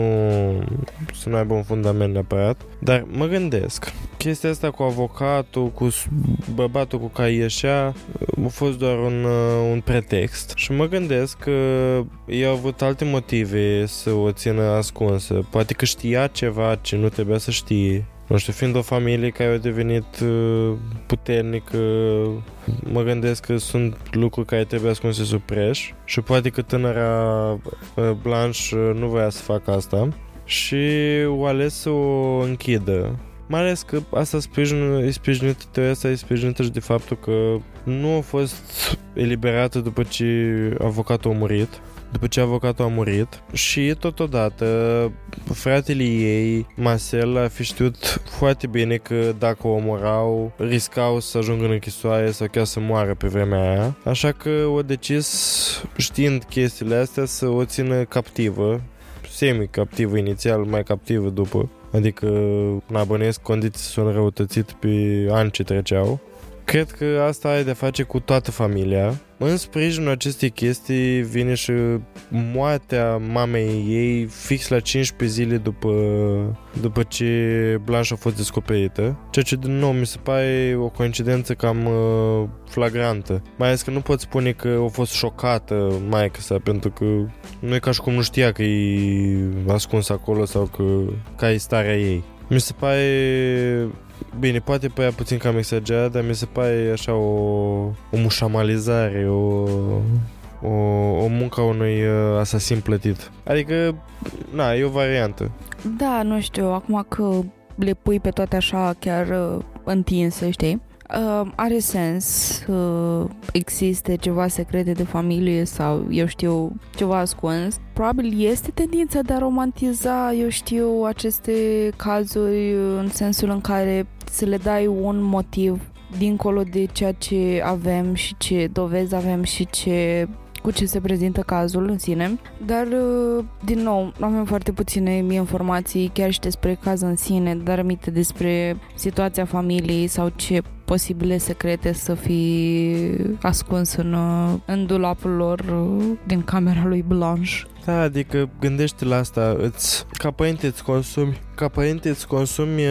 să 1.14 1.28
nu 1.28 1.36
aibă 1.36 1.54
un 1.54 1.62
fundament 1.62 2.12
neapărat, 2.12 2.60
dar 2.78 3.06
mă 3.10 3.26
gândesc, 3.26 3.92
chestia 4.16 4.50
asta 4.50 4.70
cu 4.70 4.82
avocatul, 4.82 5.70
cu 5.70 5.88
bărbatul 6.54 6.98
cu 6.98 7.06
care 7.06 7.32
ieșea, 7.32 7.94
a 8.44 8.48
fost 8.48 8.78
doar 8.78 8.98
un, 8.98 9.24
uh, 9.24 9.70
un 9.72 9.80
pretext. 9.80 10.52
Și 10.56 10.72
mă 10.72 10.86
gândesc 10.86 11.38
că 11.38 11.50
i 12.26 12.44
au 12.44 12.52
avut 12.52 12.82
alte 12.82 13.04
motive 13.04 13.86
să 13.86 14.10
o 14.10 14.32
țină 14.32 14.62
ascunsă. 14.62 15.46
Poate 15.50 15.74
că 15.74 15.84
știa 15.84 16.26
ceva 16.26 16.74
ce 16.74 16.96
nu 16.96 17.08
trebuia 17.08 17.38
să 17.38 17.50
știe 17.50 18.04
nu 18.32 18.38
știu, 18.38 18.52
fiind 18.52 18.76
o 18.76 18.82
familie 18.82 19.30
care 19.30 19.50
a 19.50 19.58
devenit 19.58 20.20
uh, 20.22 20.72
puternică, 21.06 21.78
mă 22.92 23.02
gândesc 23.02 23.44
că 23.46 23.56
sunt 23.56 23.96
lucruri 24.10 24.46
care 24.46 24.64
trebuie 24.64 24.90
ascunse 24.90 25.24
sub 25.24 25.40
preș 25.40 25.92
și 26.04 26.20
poate 26.20 26.48
că 26.48 26.62
tânăra 26.62 27.50
uh, 27.50 28.10
Blanche 28.22 28.76
uh, 28.76 28.94
nu 28.94 29.06
voia 29.06 29.28
să 29.28 29.42
facă 29.42 29.70
asta 29.70 30.08
și 30.44 30.76
o 31.26 31.46
ales 31.46 31.74
să 31.74 31.90
o 31.90 32.38
închidă. 32.38 33.18
Mai 33.48 33.60
ales 33.60 33.82
că 33.82 34.00
asta 34.14 34.40
sprijin, 34.40 34.92
e 35.06 35.10
sprijinită, 35.10 35.64
teoria 35.70 35.92
asta 35.92 36.08
e 36.08 36.14
sprijinită 36.14 36.62
și 36.62 36.70
de 36.70 36.80
faptul 36.80 37.16
că 37.16 37.56
nu 37.82 38.16
a 38.16 38.20
fost 38.20 38.98
eliberată 39.12 39.78
după 39.78 40.02
ce 40.02 40.26
avocatul 40.78 41.30
a 41.30 41.34
murit 41.34 41.80
după 42.12 42.26
ce 42.26 42.40
avocatul 42.40 42.84
a 42.84 42.88
murit 42.88 43.42
și 43.52 43.94
totodată 43.98 44.66
fratele 45.52 46.02
ei, 46.02 46.66
Marcel, 46.76 47.36
a 47.38 47.48
fi 47.48 47.64
știut 47.64 48.22
foarte 48.24 48.66
bine 48.66 48.96
că 48.96 49.34
dacă 49.38 49.66
o 49.66 49.70
omorau, 49.70 50.52
riscau 50.56 51.20
să 51.20 51.38
ajungă 51.38 51.64
în 51.64 51.70
închisoare 51.70 52.30
sau 52.30 52.46
chiar 52.46 52.64
să 52.64 52.80
moară 52.80 53.14
pe 53.14 53.28
vremea 53.28 53.70
aia. 53.70 53.96
Așa 54.04 54.32
că 54.32 54.50
o 54.74 54.82
decis, 54.82 55.82
știind 55.96 56.44
chestiile 56.44 56.94
astea, 56.94 57.24
să 57.24 57.46
o 57.46 57.64
țină 57.64 58.04
captivă, 58.04 58.80
semi-captivă 59.30 60.16
inițial, 60.16 60.64
mai 60.64 60.82
captivă 60.82 61.28
după. 61.28 61.70
Adică, 61.92 62.26
n-abănesc, 62.86 63.40
condiții 63.42 63.84
sunt 63.84 64.12
răutățit 64.12 64.72
pe 64.72 65.26
ani 65.30 65.50
ce 65.50 65.62
treceau. 65.62 66.20
Cred 66.64 66.90
că 66.90 67.24
asta 67.28 67.48
are 67.48 67.62
de 67.62 67.72
face 67.72 68.02
cu 68.02 68.20
toată 68.20 68.50
familia. 68.50 69.20
În 69.38 69.56
sprijinul 69.56 70.10
acestei 70.10 70.50
chestii 70.50 71.22
vine 71.22 71.54
și 71.54 71.72
moartea 72.28 73.16
mamei 73.16 73.84
ei 73.88 74.24
fix 74.24 74.68
la 74.68 74.80
15 74.80 75.40
zile 75.40 75.56
după, 75.56 75.92
după 76.80 77.02
ce 77.02 77.80
Blanche 77.84 78.12
a 78.12 78.16
fost 78.16 78.36
descoperită. 78.36 79.18
Ceea 79.30 79.44
ce, 79.44 79.56
din 79.56 79.78
nou, 79.78 79.92
mi 79.92 80.06
se 80.06 80.18
pare 80.22 80.76
o 80.78 80.88
coincidență 80.88 81.54
cam 81.54 81.86
uh, 81.86 82.48
flagrantă. 82.68 83.42
Mai 83.56 83.68
ales 83.68 83.82
că 83.82 83.90
nu 83.90 84.00
pot 84.00 84.20
spune 84.20 84.52
că 84.52 84.80
a 84.84 84.88
fost 84.88 85.12
șocată 85.12 86.02
maica 86.08 86.38
sa, 86.40 86.58
pentru 86.64 86.90
că 86.90 87.04
nu 87.60 87.74
e 87.74 87.78
ca 87.78 87.90
și 87.90 88.00
cum 88.00 88.12
nu 88.12 88.22
știa 88.22 88.52
că 88.52 88.62
e 88.62 89.48
ascuns 89.68 90.08
acolo 90.08 90.44
sau 90.44 90.64
că 90.64 90.84
care 91.36 91.52
e 91.52 91.56
starea 91.56 91.96
ei. 91.98 92.24
Mi 92.48 92.60
se 92.60 92.72
pare 92.78 93.88
Bine, 94.38 94.58
poate 94.58 94.88
părea 94.88 95.10
puțin 95.10 95.38
cam 95.38 95.56
exagerat, 95.56 96.10
dar 96.10 96.24
mi 96.28 96.34
se 96.34 96.46
pare 96.46 96.90
așa 96.92 97.14
o, 97.14 97.30
o 98.10 98.16
mușamalizare, 98.16 99.28
o, 99.28 99.62
o, 100.62 100.72
o 101.22 101.26
muncă 101.26 101.60
a 101.60 101.64
unui 101.64 102.02
uh, 102.02 102.38
asasin 102.38 102.80
plătit. 102.80 103.30
Adică, 103.44 103.94
na, 104.54 104.74
e 104.74 104.84
o 104.84 104.88
variantă. 104.88 105.50
Da, 105.96 106.22
nu 106.22 106.40
știu, 106.40 106.66
acum 106.66 107.06
că 107.08 107.40
le 107.74 107.94
pui 107.94 108.20
pe 108.20 108.28
toate 108.28 108.56
așa 108.56 108.94
chiar 108.98 109.28
uh, 109.28 109.64
întinse, 109.84 110.50
știi? 110.50 110.80
Uh, 111.18 111.50
are 111.54 111.78
sens 111.78 112.58
uh, 112.68 113.24
existe 113.52 114.16
ceva 114.16 114.46
secrete 114.46 114.92
de 114.92 115.02
familie 115.02 115.64
sau, 115.64 116.06
eu 116.10 116.26
știu, 116.26 116.72
ceva 116.96 117.18
ascuns. 117.18 117.80
Probabil 117.92 118.46
este 118.46 118.70
tendința 118.70 119.20
de 119.20 119.32
a 119.32 119.38
romantiza, 119.38 120.32
eu 120.32 120.48
știu, 120.48 121.02
aceste 121.04 121.52
cazuri 121.96 122.72
în 122.98 123.08
sensul 123.08 123.50
în 123.50 123.60
care 123.60 124.06
să 124.30 124.44
le 124.44 124.56
dai 124.56 124.86
un 124.86 125.22
motiv 125.22 125.90
dincolo 126.18 126.62
de 126.62 126.84
ceea 126.84 127.12
ce 127.12 127.62
avem 127.64 128.14
și 128.14 128.34
ce 128.38 128.68
dovezi 128.72 129.14
avem 129.14 129.42
și 129.42 129.66
ce 129.70 130.28
cu 130.62 130.70
ce 130.70 130.86
se 130.86 131.00
prezintă 131.00 131.40
cazul 131.40 131.88
în 131.88 131.98
sine, 131.98 132.38
dar 132.66 132.86
uh, 132.86 133.44
din 133.64 133.78
nou 133.78 134.12
avem 134.20 134.44
foarte 134.44 134.72
puține 134.72 135.24
informații 135.30 136.10
chiar 136.14 136.30
și 136.30 136.40
despre 136.40 136.78
caz 136.82 137.00
în 137.00 137.16
sine, 137.16 137.54
dar 137.54 137.78
aminte 137.78 138.10
despre 138.10 138.76
situația 138.94 139.44
familiei 139.44 140.06
sau 140.06 140.32
ce 140.36 140.62
posibile 140.92 141.38
secrete 141.38 141.92
să 141.92 142.14
fi 142.14 142.94
ascuns 143.42 143.94
în, 143.94 144.12
uh, 144.12 144.52
în 144.66 144.86
dulapul 144.86 145.30
lor 145.30 145.60
uh, 145.60 146.04
din 146.26 146.42
camera 146.42 146.84
lui 146.84 147.04
Blanche. 147.06 147.52
Da, 147.84 148.00
adică 148.00 148.48
gândește 148.60 149.04
la 149.04 149.16
asta, 149.16 149.56
îți, 149.58 150.06
ca 150.12 150.30
părinte 150.30 150.66
îți 150.66 150.84
consumi, 150.84 151.40
ca 151.54 151.68
părinte 151.68 152.08
îți 152.08 152.26
consumi 152.26 152.82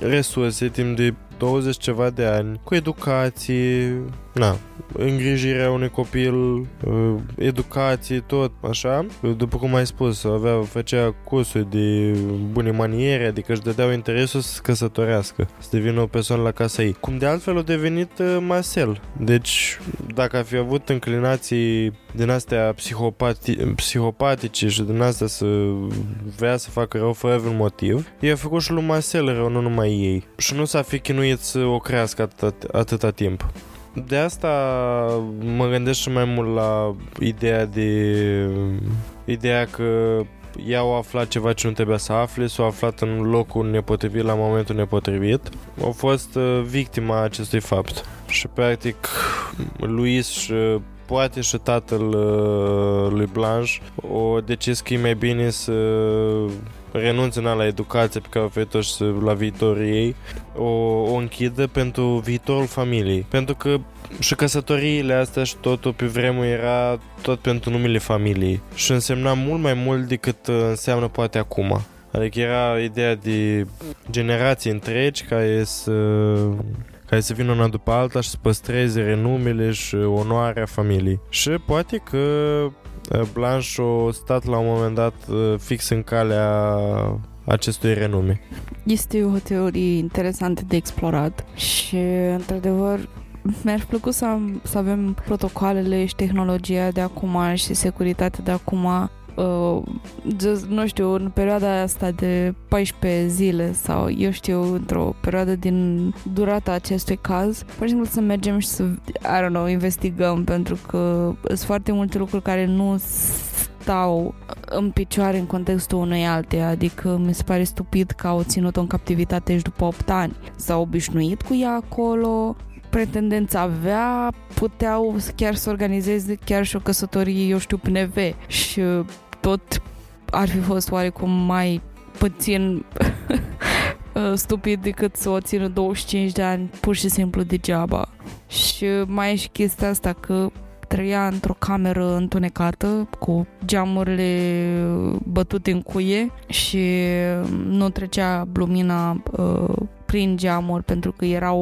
resurse 0.00 0.68
timp 0.68 0.96
de 0.96 1.14
20 1.38 1.76
ceva 1.76 2.10
de 2.10 2.24
ani, 2.24 2.60
cu 2.64 2.74
educație, 2.74 3.94
na, 4.32 4.56
îngrijirea 4.92 5.70
unui 5.70 5.88
copil, 5.88 6.34
uh, 6.34 7.14
educație, 7.38 8.20
tot 8.20 8.52
așa. 8.60 9.06
După 9.36 9.56
cum 9.56 9.74
ai 9.74 9.86
spus, 9.86 10.24
avea, 10.24 10.62
făcea 10.62 11.14
cursuri 11.24 11.70
de 11.70 12.16
bune 12.52 12.70
maniere, 12.70 13.26
adică 13.26 13.52
își 13.52 13.60
dădeau 13.60 13.92
interesul 13.92 14.40
să 14.40 14.52
se 14.52 14.60
căsătorească, 14.62 15.48
să 15.58 15.68
devină 15.70 16.00
o 16.00 16.06
persoană 16.06 16.42
la 16.42 16.50
casa 16.50 16.82
ei. 16.82 16.96
Cum 17.00 17.18
de 17.18 17.26
altfel 17.26 17.58
a 17.58 17.62
devenit 17.62 18.18
uh, 18.18 18.38
Marcel. 18.40 19.00
Deci, 19.16 19.78
dacă 20.14 20.36
a 20.36 20.42
fi 20.42 20.56
avut 20.56 20.88
înclinații 20.88 21.92
din 22.14 22.30
astea 22.30 22.72
psihopati, 22.76 23.52
psihopatice 23.56 24.68
și 24.68 24.82
din 24.82 25.00
astea 25.00 25.26
să 25.26 25.46
vrea 26.36 26.56
să 26.56 26.70
facă 26.70 26.98
rău 26.98 27.12
fără 27.12 27.40
un 27.48 27.56
motiv, 27.56 28.08
i-a 28.20 28.36
făcut 28.36 28.62
și 28.62 28.72
lui 28.72 28.84
Marcel 28.84 29.34
rău, 29.34 29.48
nu 29.48 29.60
numai 29.60 29.88
ei. 29.88 30.24
Și 30.36 30.54
nu 30.54 30.64
s-a 30.64 30.82
fi 30.82 30.98
chinuit 30.98 31.38
să 31.38 31.58
o 31.58 31.78
crească 31.78 32.22
atâta, 32.22 32.66
atâta 32.72 33.10
timp. 33.10 33.52
De 33.92 34.16
asta 34.16 34.48
mă 35.56 35.68
gândesc 35.68 36.00
și 36.00 36.10
mai 36.10 36.24
mult 36.24 36.54
la 36.54 36.94
ideea 37.20 37.66
de... 37.66 38.50
Ideea 39.24 39.66
că 39.66 40.20
ea 40.66 40.78
au 40.78 40.96
aflat 40.96 41.28
ceva 41.28 41.52
ce 41.52 41.66
nu 41.66 41.72
trebuia 41.72 41.96
să 41.96 42.12
afle, 42.12 42.46
s-au 42.46 42.66
aflat 42.66 43.00
în 43.00 43.20
locul 43.20 43.70
nepotrivit 43.70 44.22
la 44.22 44.34
momentul 44.34 44.74
nepotrivit. 44.74 45.40
Au 45.82 45.92
fost 45.92 46.34
uh, 46.34 46.62
victima 46.66 47.22
acestui 47.22 47.60
fapt. 47.60 48.04
Și 48.28 48.46
practic 48.46 49.08
Luis 49.76 50.28
și 50.28 50.54
poate 51.06 51.40
și 51.40 51.56
tatăl 51.56 52.08
uh, 52.08 53.10
lui 53.12 53.28
Blanche 53.32 53.72
o 54.10 54.40
decis 54.40 54.80
că 54.80 54.94
e 54.94 54.98
mai 54.98 55.14
bine 55.14 55.50
să 55.50 55.72
renunțe 56.92 57.40
la 57.40 57.66
educație 57.66 58.20
pe 58.20 58.26
care 58.30 58.44
o 58.44 58.46
oferit 58.46 58.82
și 58.82 59.04
la 59.24 59.32
viitorul 59.32 59.82
ei, 59.82 60.14
o, 60.56 60.68
o 61.12 61.14
închidă 61.14 61.66
pentru 61.66 62.22
viitorul 62.24 62.66
familiei. 62.66 63.26
Pentru 63.28 63.54
că 63.54 63.80
și 64.18 64.34
căsătoriile 64.34 65.14
astea 65.14 65.44
și 65.44 65.56
totul 65.56 65.92
pe 65.92 66.06
vremuri 66.06 66.48
era 66.48 66.98
tot 67.22 67.38
pentru 67.38 67.70
numele 67.70 67.98
familiei 67.98 68.60
și 68.74 68.92
însemna 68.92 69.32
mult 69.32 69.62
mai 69.62 69.74
mult 69.74 70.08
decât 70.08 70.46
uh, 70.46 70.54
înseamnă 70.68 71.08
poate 71.08 71.38
acum. 71.38 71.80
Adică 72.12 72.40
era 72.40 72.78
ideea 72.78 73.14
de 73.14 73.66
generații 74.10 74.70
întregi 74.70 75.24
care 75.24 75.64
să 75.64 75.92
care 77.06 77.22
să 77.22 77.32
vină 77.32 77.52
una 77.52 77.68
după 77.68 77.90
alta 77.90 78.20
și 78.20 78.28
să 78.28 78.36
păstreze 78.42 79.02
renumele 79.02 79.70
și 79.70 79.94
onoarea 79.94 80.66
familiei. 80.66 81.20
Și 81.28 81.50
poate 81.50 81.96
că 81.96 82.18
uh, 83.10 83.22
Blanche 83.32 83.82
a 83.82 84.10
stat 84.12 84.44
la 84.44 84.58
un 84.58 84.66
moment 84.66 84.94
dat 84.94 85.14
uh, 85.28 85.54
fix 85.58 85.88
în 85.88 86.02
calea 86.02 86.76
acestui 87.44 87.94
renume. 87.94 88.40
Este 88.84 89.24
o 89.24 89.38
teorie 89.38 89.96
interesantă 89.96 90.62
de 90.66 90.76
explorat 90.76 91.44
și, 91.54 91.96
într-adevăr, 92.32 93.08
mi-ar 93.62 93.84
plăcut 93.88 94.12
să, 94.12 94.36
să 94.62 94.78
avem 94.78 95.16
protocoalele 95.24 96.06
și 96.06 96.14
tehnologia 96.14 96.90
de 96.90 97.00
acum 97.00 97.54
și 97.54 97.74
securitatea 97.74 98.44
de 98.44 98.50
acum 98.50 99.10
uh, 99.34 99.82
just, 100.40 100.66
nu 100.66 100.86
știu, 100.86 101.10
în 101.10 101.30
perioada 101.34 101.80
asta 101.80 102.10
de 102.10 102.54
14 102.68 103.26
zile 103.26 103.72
sau 103.72 104.10
eu 104.10 104.30
știu, 104.30 104.74
într-o 104.74 105.14
perioadă 105.20 105.54
din 105.54 106.08
durata 106.32 106.72
acestui 106.72 107.16
caz, 107.16 107.62
pur 107.62 107.86
și 107.86 107.88
simplu 107.88 108.04
să 108.04 108.20
mergem 108.20 108.58
și 108.58 108.66
să, 108.66 108.82
I 108.82 109.44
don't 109.44 109.48
know, 109.48 109.66
investigăm 109.66 110.44
pentru 110.44 110.78
că 110.86 111.32
sunt 111.44 111.58
foarte 111.58 111.92
multe 111.92 112.18
lucruri 112.18 112.42
care 112.42 112.66
nu 112.66 112.96
stau 113.80 114.34
în 114.70 114.90
picioare 114.90 115.38
în 115.38 115.46
contextul 115.46 115.98
unei 115.98 116.26
alte, 116.26 116.60
adică 116.60 117.20
mi 117.24 117.34
se 117.34 117.42
pare 117.42 117.62
stupid 117.62 118.10
că 118.10 118.26
au 118.26 118.42
ținut-o 118.42 118.80
în 118.80 118.86
captivitate 118.86 119.56
și 119.56 119.62
după 119.62 119.84
8 119.84 120.10
ani. 120.10 120.36
S-au 120.56 120.80
obișnuit 120.80 121.42
cu 121.42 121.54
ea 121.54 121.72
acolo, 121.72 122.56
pretendența 122.90 123.60
avea, 123.60 124.32
puteau 124.54 125.16
chiar 125.36 125.54
să 125.54 125.70
organizeze 125.70 126.34
chiar 126.44 126.64
și 126.64 126.76
o 126.76 126.80
căsătorie, 126.80 127.46
eu 127.46 127.58
știu, 127.58 127.76
PNV 127.76 128.16
și 128.46 128.82
tot 129.40 129.82
ar 130.30 130.48
fi 130.48 130.58
fost 130.58 130.90
oarecum 130.90 131.30
mai 131.30 131.80
puțin 132.18 132.62
uh, 134.14 134.32
stupid 134.34 134.82
decât 134.82 135.16
să 135.16 135.28
o 135.28 135.40
țină 135.40 135.68
25 135.68 136.32
de 136.32 136.42
ani 136.42 136.70
pur 136.80 136.94
și 136.96 137.08
simplu 137.08 137.42
degeaba. 137.42 138.08
Și 138.48 138.86
mai 139.06 139.32
e 139.32 139.36
și 139.36 139.48
chestia 139.48 139.88
asta 139.88 140.12
că 140.12 140.50
trăia 140.88 141.26
într-o 141.26 141.56
cameră 141.58 142.16
întunecată 142.16 143.08
cu 143.18 143.46
geamurile 143.64 144.52
bătute 145.24 145.70
în 145.70 145.80
cuie 145.82 146.30
și 146.46 146.98
nu 147.66 147.88
trecea 147.88 148.48
lumina 148.52 149.22
uh, 149.30 149.76
prin 150.10 150.36
geamuri 150.36 150.84
pentru 150.84 151.12
că 151.12 151.24
erau 151.24 151.60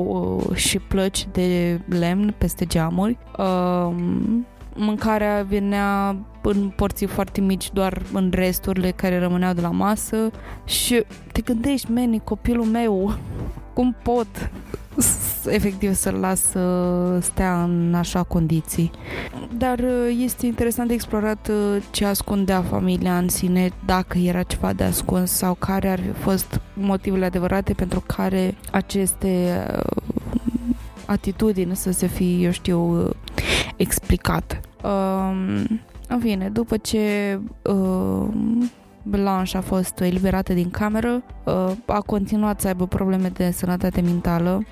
uh, 0.49 0.57
și 0.57 0.79
plăci 0.79 1.27
de 1.33 1.81
lemn 1.89 2.35
peste 2.39 2.65
geamuri. 2.65 3.19
Uh, 3.39 3.95
mâncarea 4.75 5.43
venea 5.43 6.17
în 6.43 6.73
porții 6.77 7.07
foarte 7.07 7.41
mici 7.41 7.73
doar 7.73 8.03
în 8.13 8.31
resturile 8.35 8.91
care 8.91 9.19
rămâneau 9.19 9.53
de 9.53 9.61
la 9.61 9.71
masă 9.71 10.31
și 10.65 11.05
te 11.33 11.41
gândești, 11.41 11.91
meni, 11.91 12.21
copilul 12.25 12.65
meu, 12.65 13.15
cum 13.75 13.97
pot 14.03 14.51
efectiv 15.47 15.95
să-l 15.95 16.15
las 16.15 16.41
să 16.41 17.19
stea 17.21 17.63
în 17.63 17.95
așa 17.95 18.23
condiții. 18.23 18.91
Dar 19.57 19.79
uh, 19.79 20.17
este 20.25 20.47
interesant 20.47 20.89
de 20.89 20.95
explorat 20.95 21.49
uh, 21.49 21.83
ce 21.91 22.05
ascundea 22.05 22.63
familia 22.63 23.19
în 23.19 23.29
sine, 23.29 23.71
dacă 23.85 24.19
era 24.19 24.43
ceva 24.43 24.73
de 24.73 24.85
ascuns 24.85 25.31
sau 25.31 25.55
care 25.55 25.89
ar 25.89 26.01
fi 26.01 26.21
fost 26.21 26.61
motivele 26.75 27.25
adevărate 27.25 27.73
pentru 27.73 28.03
care 28.07 28.55
aceste 28.71 29.65
uh, 29.75 30.03
atitudini 31.07 31.77
să 31.77 31.91
se 31.91 32.07
fi, 32.07 32.45
eu 32.45 32.51
știu, 32.51 33.11
explicat. 33.77 34.61
Um, 34.83 35.81
în 36.09 36.19
fine, 36.21 36.49
după 36.49 36.77
ce 36.77 37.39
uh, 37.63 38.29
Blanche 39.03 39.57
a 39.57 39.61
fost 39.61 40.01
eliberată 40.01 40.53
din 40.53 40.71
cameră, 40.71 41.23
uh, 41.45 41.71
a 41.87 42.01
continuat 42.01 42.61
să 42.61 42.67
aibă 42.67 42.87
probleme 42.87 43.29
de 43.29 43.51
sănătate 43.51 44.01
mentală. 44.01 44.63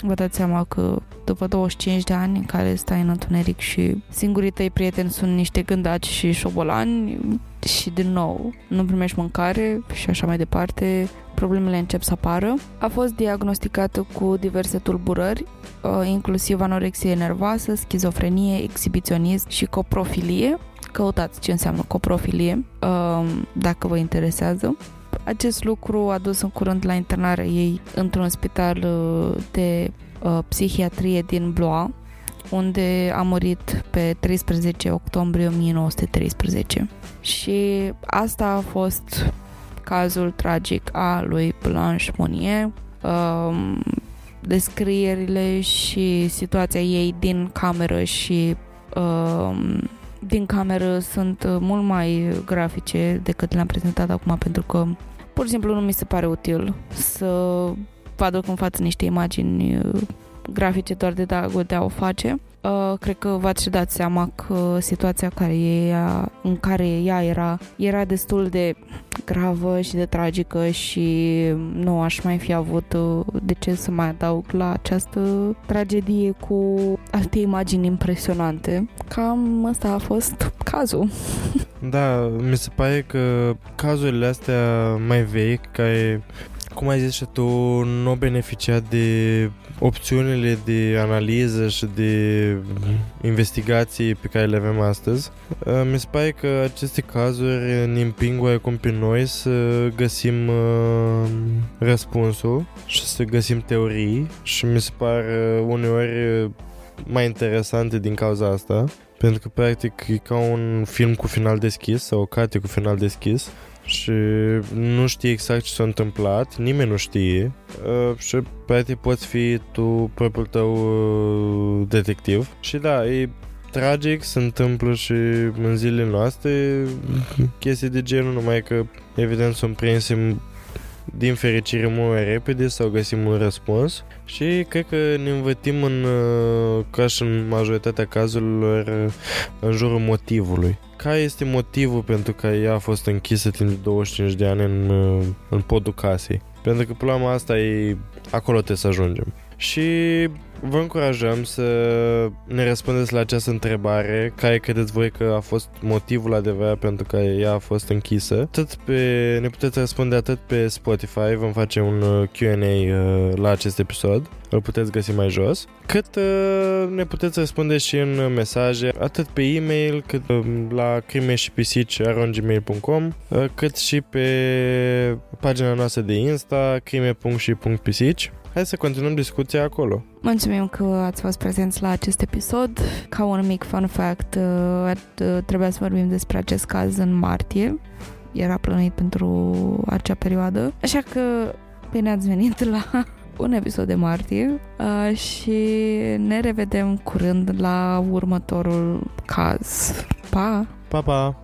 Vă 0.00 0.14
dați 0.14 0.36
seama 0.36 0.64
că 0.64 1.02
după 1.24 1.46
25 1.46 2.02
de 2.02 2.12
ani 2.12 2.36
în 2.36 2.44
care 2.44 2.74
stai 2.74 3.00
în 3.00 3.08
întuneric 3.08 3.58
și 3.58 4.02
singurii 4.08 4.50
tăi 4.50 4.70
prieteni 4.70 5.10
sunt 5.10 5.34
niște 5.34 5.62
gândaci 5.62 6.06
și 6.06 6.32
șobolani 6.32 7.18
și 7.66 7.90
din 7.90 8.12
nou 8.12 8.54
nu 8.68 8.84
primești 8.84 9.18
mâncare 9.18 9.82
și 9.92 10.10
așa 10.10 10.26
mai 10.26 10.36
departe, 10.36 11.08
problemele 11.34 11.78
încep 11.78 12.02
să 12.02 12.12
apară. 12.12 12.54
A 12.78 12.88
fost 12.88 13.14
diagnosticată 13.14 14.06
cu 14.12 14.36
diverse 14.40 14.78
tulburări, 14.78 15.44
uh, 15.82 16.08
inclusiv 16.08 16.60
anorexie 16.60 17.14
nervoasă, 17.14 17.74
schizofrenie, 17.74 18.62
exhibiționism 18.62 19.48
și 19.48 19.64
coprofilie. 19.64 20.58
Căutați 20.92 21.40
ce 21.40 21.50
înseamnă 21.50 21.82
coprofilie, 21.86 22.64
uh, 22.82 23.24
dacă 23.52 23.86
vă 23.86 23.96
interesează. 23.96 24.76
Acest 25.24 25.64
lucru 25.64 26.10
a 26.10 26.18
dus 26.18 26.40
în 26.40 26.50
curând 26.50 26.86
la 26.86 26.94
internarea 26.94 27.44
ei 27.44 27.80
într-un 27.94 28.28
spital 28.28 28.76
uh, 28.76 29.42
de 29.50 29.90
psihiatrie 30.48 31.22
din 31.22 31.52
Blois, 31.52 31.88
unde 32.50 33.12
a 33.16 33.22
murit 33.22 33.84
pe 33.90 34.16
13 34.20 34.90
octombrie 34.90 35.46
1913. 35.46 36.88
Și 37.20 37.92
asta 38.06 38.46
a 38.46 38.60
fost 38.60 39.32
cazul 39.82 40.30
tragic 40.30 40.88
al 40.92 41.28
lui 41.28 41.54
Blanche 41.62 42.12
Monnier, 42.16 42.70
um, 43.02 43.82
descrierile 44.40 45.60
și 45.60 46.28
situația 46.28 46.80
ei 46.80 47.14
din 47.18 47.50
cameră 47.52 48.02
și 48.02 48.56
um, 48.96 49.88
din 50.18 50.46
cameră 50.46 50.98
sunt 50.98 51.44
mult 51.60 51.82
mai 51.82 52.28
grafice 52.46 53.20
decât 53.22 53.52
le-am 53.52 53.66
prezentat 53.66 54.10
acum 54.10 54.36
pentru 54.38 54.62
că 54.62 54.86
pur 55.34 55.44
și 55.44 55.50
simplu 55.50 55.74
nu 55.74 55.80
mi 55.80 55.92
se 55.92 56.04
pare 56.04 56.26
util 56.26 56.74
să 56.88 57.26
vă 58.16 58.24
aduc 58.24 58.48
în 58.48 58.54
față 58.54 58.82
niște 58.82 59.04
imagini 59.04 59.76
uh, 59.76 60.02
grafice 60.52 60.94
doar 60.94 61.12
de, 61.12 61.24
da, 61.24 61.46
de 61.66 61.74
a 61.74 61.84
o 61.84 61.88
face. 61.88 62.32
Uh, 62.32 62.53
cred 63.00 63.18
că 63.18 63.28
v-ați 63.28 63.62
și 63.62 63.70
dat 63.70 63.90
seama 63.90 64.30
că 64.34 64.78
situația 64.80 65.28
care 65.28 65.56
ea, 65.56 66.32
în 66.42 66.56
care 66.56 66.88
ea 66.88 67.24
era, 67.24 67.58
era 67.76 68.04
destul 68.04 68.46
de 68.46 68.74
gravă 69.24 69.80
și 69.80 69.94
de 69.94 70.06
tragică 70.06 70.68
și 70.68 71.38
nu 71.74 72.00
aș 72.00 72.20
mai 72.20 72.38
fi 72.38 72.52
avut 72.52 72.92
uh, 72.92 73.24
de 73.42 73.54
ce 73.58 73.74
să 73.74 73.90
mai 73.90 74.08
adaug 74.08 74.44
la 74.50 74.72
această 74.72 75.20
tragedie 75.66 76.30
cu 76.30 76.76
alte 77.10 77.38
imagini 77.38 77.86
impresionante. 77.86 78.88
Cam 79.08 79.66
asta 79.66 79.88
a 79.88 79.98
fost 79.98 80.52
cazul. 80.64 81.08
Da, 81.90 82.30
mi 82.50 82.56
se 82.56 82.68
pare 82.74 83.04
că 83.06 83.56
cazurile 83.74 84.26
astea 84.26 84.94
mai 85.06 85.22
vechi, 85.22 85.70
care 85.70 86.22
cum 86.74 86.88
ai 86.88 86.98
zis 87.00 87.12
și 87.12 87.24
tu, 87.32 87.42
nu 87.82 88.08
au 88.08 88.14
beneficiat 88.14 88.82
de 88.88 89.50
opțiunile 89.78 90.58
de 90.64 90.96
analiză 90.98 91.68
și 91.68 91.88
de 91.94 92.56
investigații 93.22 94.14
pe 94.14 94.26
care 94.26 94.46
le 94.46 94.56
avem 94.56 94.80
astăzi. 94.80 95.30
Uh, 95.66 95.82
mi 95.92 95.98
se 95.98 96.06
pare 96.10 96.30
că 96.30 96.60
aceste 96.64 97.00
cazuri 97.00 97.88
ne 97.92 98.00
împing 98.00 98.42
oarecum 98.42 98.76
pe 98.76 98.90
noi 98.90 99.26
să 99.26 99.88
găsim 99.96 100.48
uh, 100.48 101.28
răspunsul 101.78 102.66
și 102.86 103.04
să 103.04 103.22
găsim 103.22 103.60
teorii 103.60 104.30
și 104.42 104.64
mi 104.64 104.80
se 104.80 104.90
par 104.96 105.24
uneori 105.66 106.50
mai 107.06 107.24
interesante 107.24 107.98
din 107.98 108.14
cauza 108.14 108.46
asta. 108.46 108.84
Pentru 109.18 109.40
că, 109.40 109.48
practic, 109.48 110.04
e 110.08 110.16
ca 110.16 110.36
un 110.36 110.84
film 110.86 111.14
cu 111.14 111.26
final 111.26 111.58
deschis 111.58 112.02
sau 112.02 112.20
o 112.20 112.26
carte 112.26 112.58
cu 112.58 112.66
final 112.66 112.96
deschis 112.96 113.50
și 113.84 114.12
nu 114.74 115.06
știi 115.06 115.30
exact 115.30 115.62
ce 115.62 115.72
s-a 115.72 115.82
întâmplat, 115.82 116.56
nimeni 116.56 116.90
nu 116.90 116.96
știe. 116.96 117.52
Uh, 117.84 118.18
și 118.18 118.36
poate 118.66 118.94
poți 118.94 119.26
fi 119.26 119.60
tu 119.72 120.10
propriul 120.14 120.46
tău 120.46 120.74
uh, 121.80 121.86
detectiv. 121.88 122.48
Și 122.60 122.76
da, 122.76 123.06
e 123.06 123.28
tragic, 123.70 124.22
se 124.22 124.38
întâmplă 124.38 124.94
și 124.94 125.12
în 125.62 125.76
zilele 125.76 126.10
noastre. 126.10 126.84
Chestii 127.58 127.88
de 127.88 128.02
genul, 128.02 128.32
numai 128.32 128.62
că 128.62 128.84
evident 129.14 129.54
sunt 129.54 129.76
prinse 129.76 130.36
din 131.18 131.34
fericire 131.34 131.86
mult 131.86 132.10
mai 132.10 132.24
repede 132.24 132.68
sau 132.68 132.88
găsim 132.88 133.26
un 133.26 133.36
răspuns 133.38 134.04
și 134.24 134.66
cred 134.68 134.86
că 134.88 134.96
ne 134.96 135.30
învățim 135.30 135.82
în, 135.82 136.04
uh, 136.04 136.84
ca 136.90 137.06
și 137.06 137.22
în 137.22 137.48
majoritatea 137.48 138.04
cazurilor 138.04 139.10
în 139.60 139.72
jurul 139.72 139.98
motivului 139.98 140.78
care 141.04 141.18
este 141.18 141.44
motivul 141.44 142.02
pentru 142.02 142.32
care 142.32 142.56
ea 142.56 142.74
a 142.74 142.78
fost 142.78 143.06
închisă 143.06 143.50
timp 143.50 143.68
de 143.68 143.76
25 143.82 144.34
de 144.34 144.46
ani 144.46 144.62
în, 144.62 144.90
în 145.48 145.60
podul 145.60 145.94
casei. 145.94 146.42
Pentru 146.62 146.86
că 146.86 146.92
problema 146.92 147.32
asta 147.32 147.58
e 147.58 147.96
acolo 148.30 148.56
trebuie 148.56 148.76
să 148.76 148.86
ajungem. 148.86 149.32
Și 149.56 149.82
vă 150.68 150.78
încurajăm 150.78 151.44
să 151.44 151.62
ne 152.46 152.66
răspundeți 152.68 153.12
la 153.12 153.20
această 153.20 153.50
întrebare, 153.50 154.32
care 154.36 154.58
credeți 154.58 154.92
voi 154.92 155.10
că 155.10 155.32
a 155.36 155.40
fost 155.40 155.68
motivul 155.80 156.34
adevărat 156.34 156.78
pentru 156.78 157.06
care 157.06 157.24
ea 157.24 157.52
a 157.52 157.58
fost 157.58 157.88
închisă. 157.88 158.40
Atât 158.40 158.74
pe, 158.74 159.38
ne 159.40 159.48
puteți 159.48 159.78
răspunde 159.78 160.16
atât 160.16 160.38
pe 160.38 160.68
Spotify, 160.68 161.34
vom 161.36 161.52
face 161.52 161.80
un 161.80 162.02
uh, 162.02 162.28
Q&A 162.28 162.54
uh, 162.54 163.36
la 163.36 163.50
acest 163.50 163.78
episod, 163.78 164.28
îl 164.50 164.60
puteți 164.60 164.90
găsi 164.90 165.12
mai 165.12 165.28
jos, 165.28 165.66
cât 165.86 166.16
uh, 166.16 166.88
ne 166.90 167.04
puteți 167.04 167.38
răspunde 167.38 167.78
și 167.78 167.96
în 167.96 168.32
mesaje, 168.34 168.90
atât 169.00 169.26
pe 169.26 169.42
e-mail, 169.42 170.04
cât 170.06 170.22
la 170.72 171.00
crime 171.06 171.34
și 171.34 171.50
pisici.gmail.com, 171.50 173.12
cât 173.54 173.76
și 173.76 174.00
pe 174.00 175.18
pagina 175.40 175.74
noastră 175.74 176.00
de 176.00 176.14
Insta, 176.14 176.76
crime.și.pisici. 176.82 178.32
Hai 178.54 178.66
să 178.66 178.76
continuăm 178.76 179.14
discuția 179.14 179.62
acolo. 179.62 180.04
Mulțumim 180.20 180.66
că 180.66 180.84
ați 180.84 181.20
fost 181.20 181.38
prezenți 181.38 181.82
la 181.82 181.88
acest 181.88 182.20
episod. 182.20 182.80
Ca 183.08 183.24
un 183.24 183.46
mic 183.46 183.64
fun 183.64 183.86
fact, 183.86 184.34
uh, 184.34 184.92
uh, 185.20 185.38
trebuia 185.46 185.70
să 185.70 185.78
vorbim 185.80 186.08
despre 186.08 186.38
acest 186.38 186.64
caz 186.64 186.96
în 186.96 187.14
martie. 187.14 187.80
Era 188.32 188.58
plănuit 188.58 188.92
pentru 188.92 189.56
acea 189.86 190.14
perioadă. 190.14 190.72
Așa 190.82 191.00
că 191.12 191.54
bine 191.90 192.10
ați 192.10 192.28
venit 192.28 192.64
la 192.64 192.84
un 193.44 193.52
episod 193.52 193.86
de 193.86 193.94
martie 193.94 194.60
uh, 194.78 195.16
și 195.16 195.68
ne 196.16 196.40
revedem 196.40 196.96
curând 196.96 197.50
la 197.56 198.04
următorul 198.10 199.10
caz. 199.24 199.92
Pa! 200.30 200.66
Pa, 200.88 201.00
pa! 201.00 201.43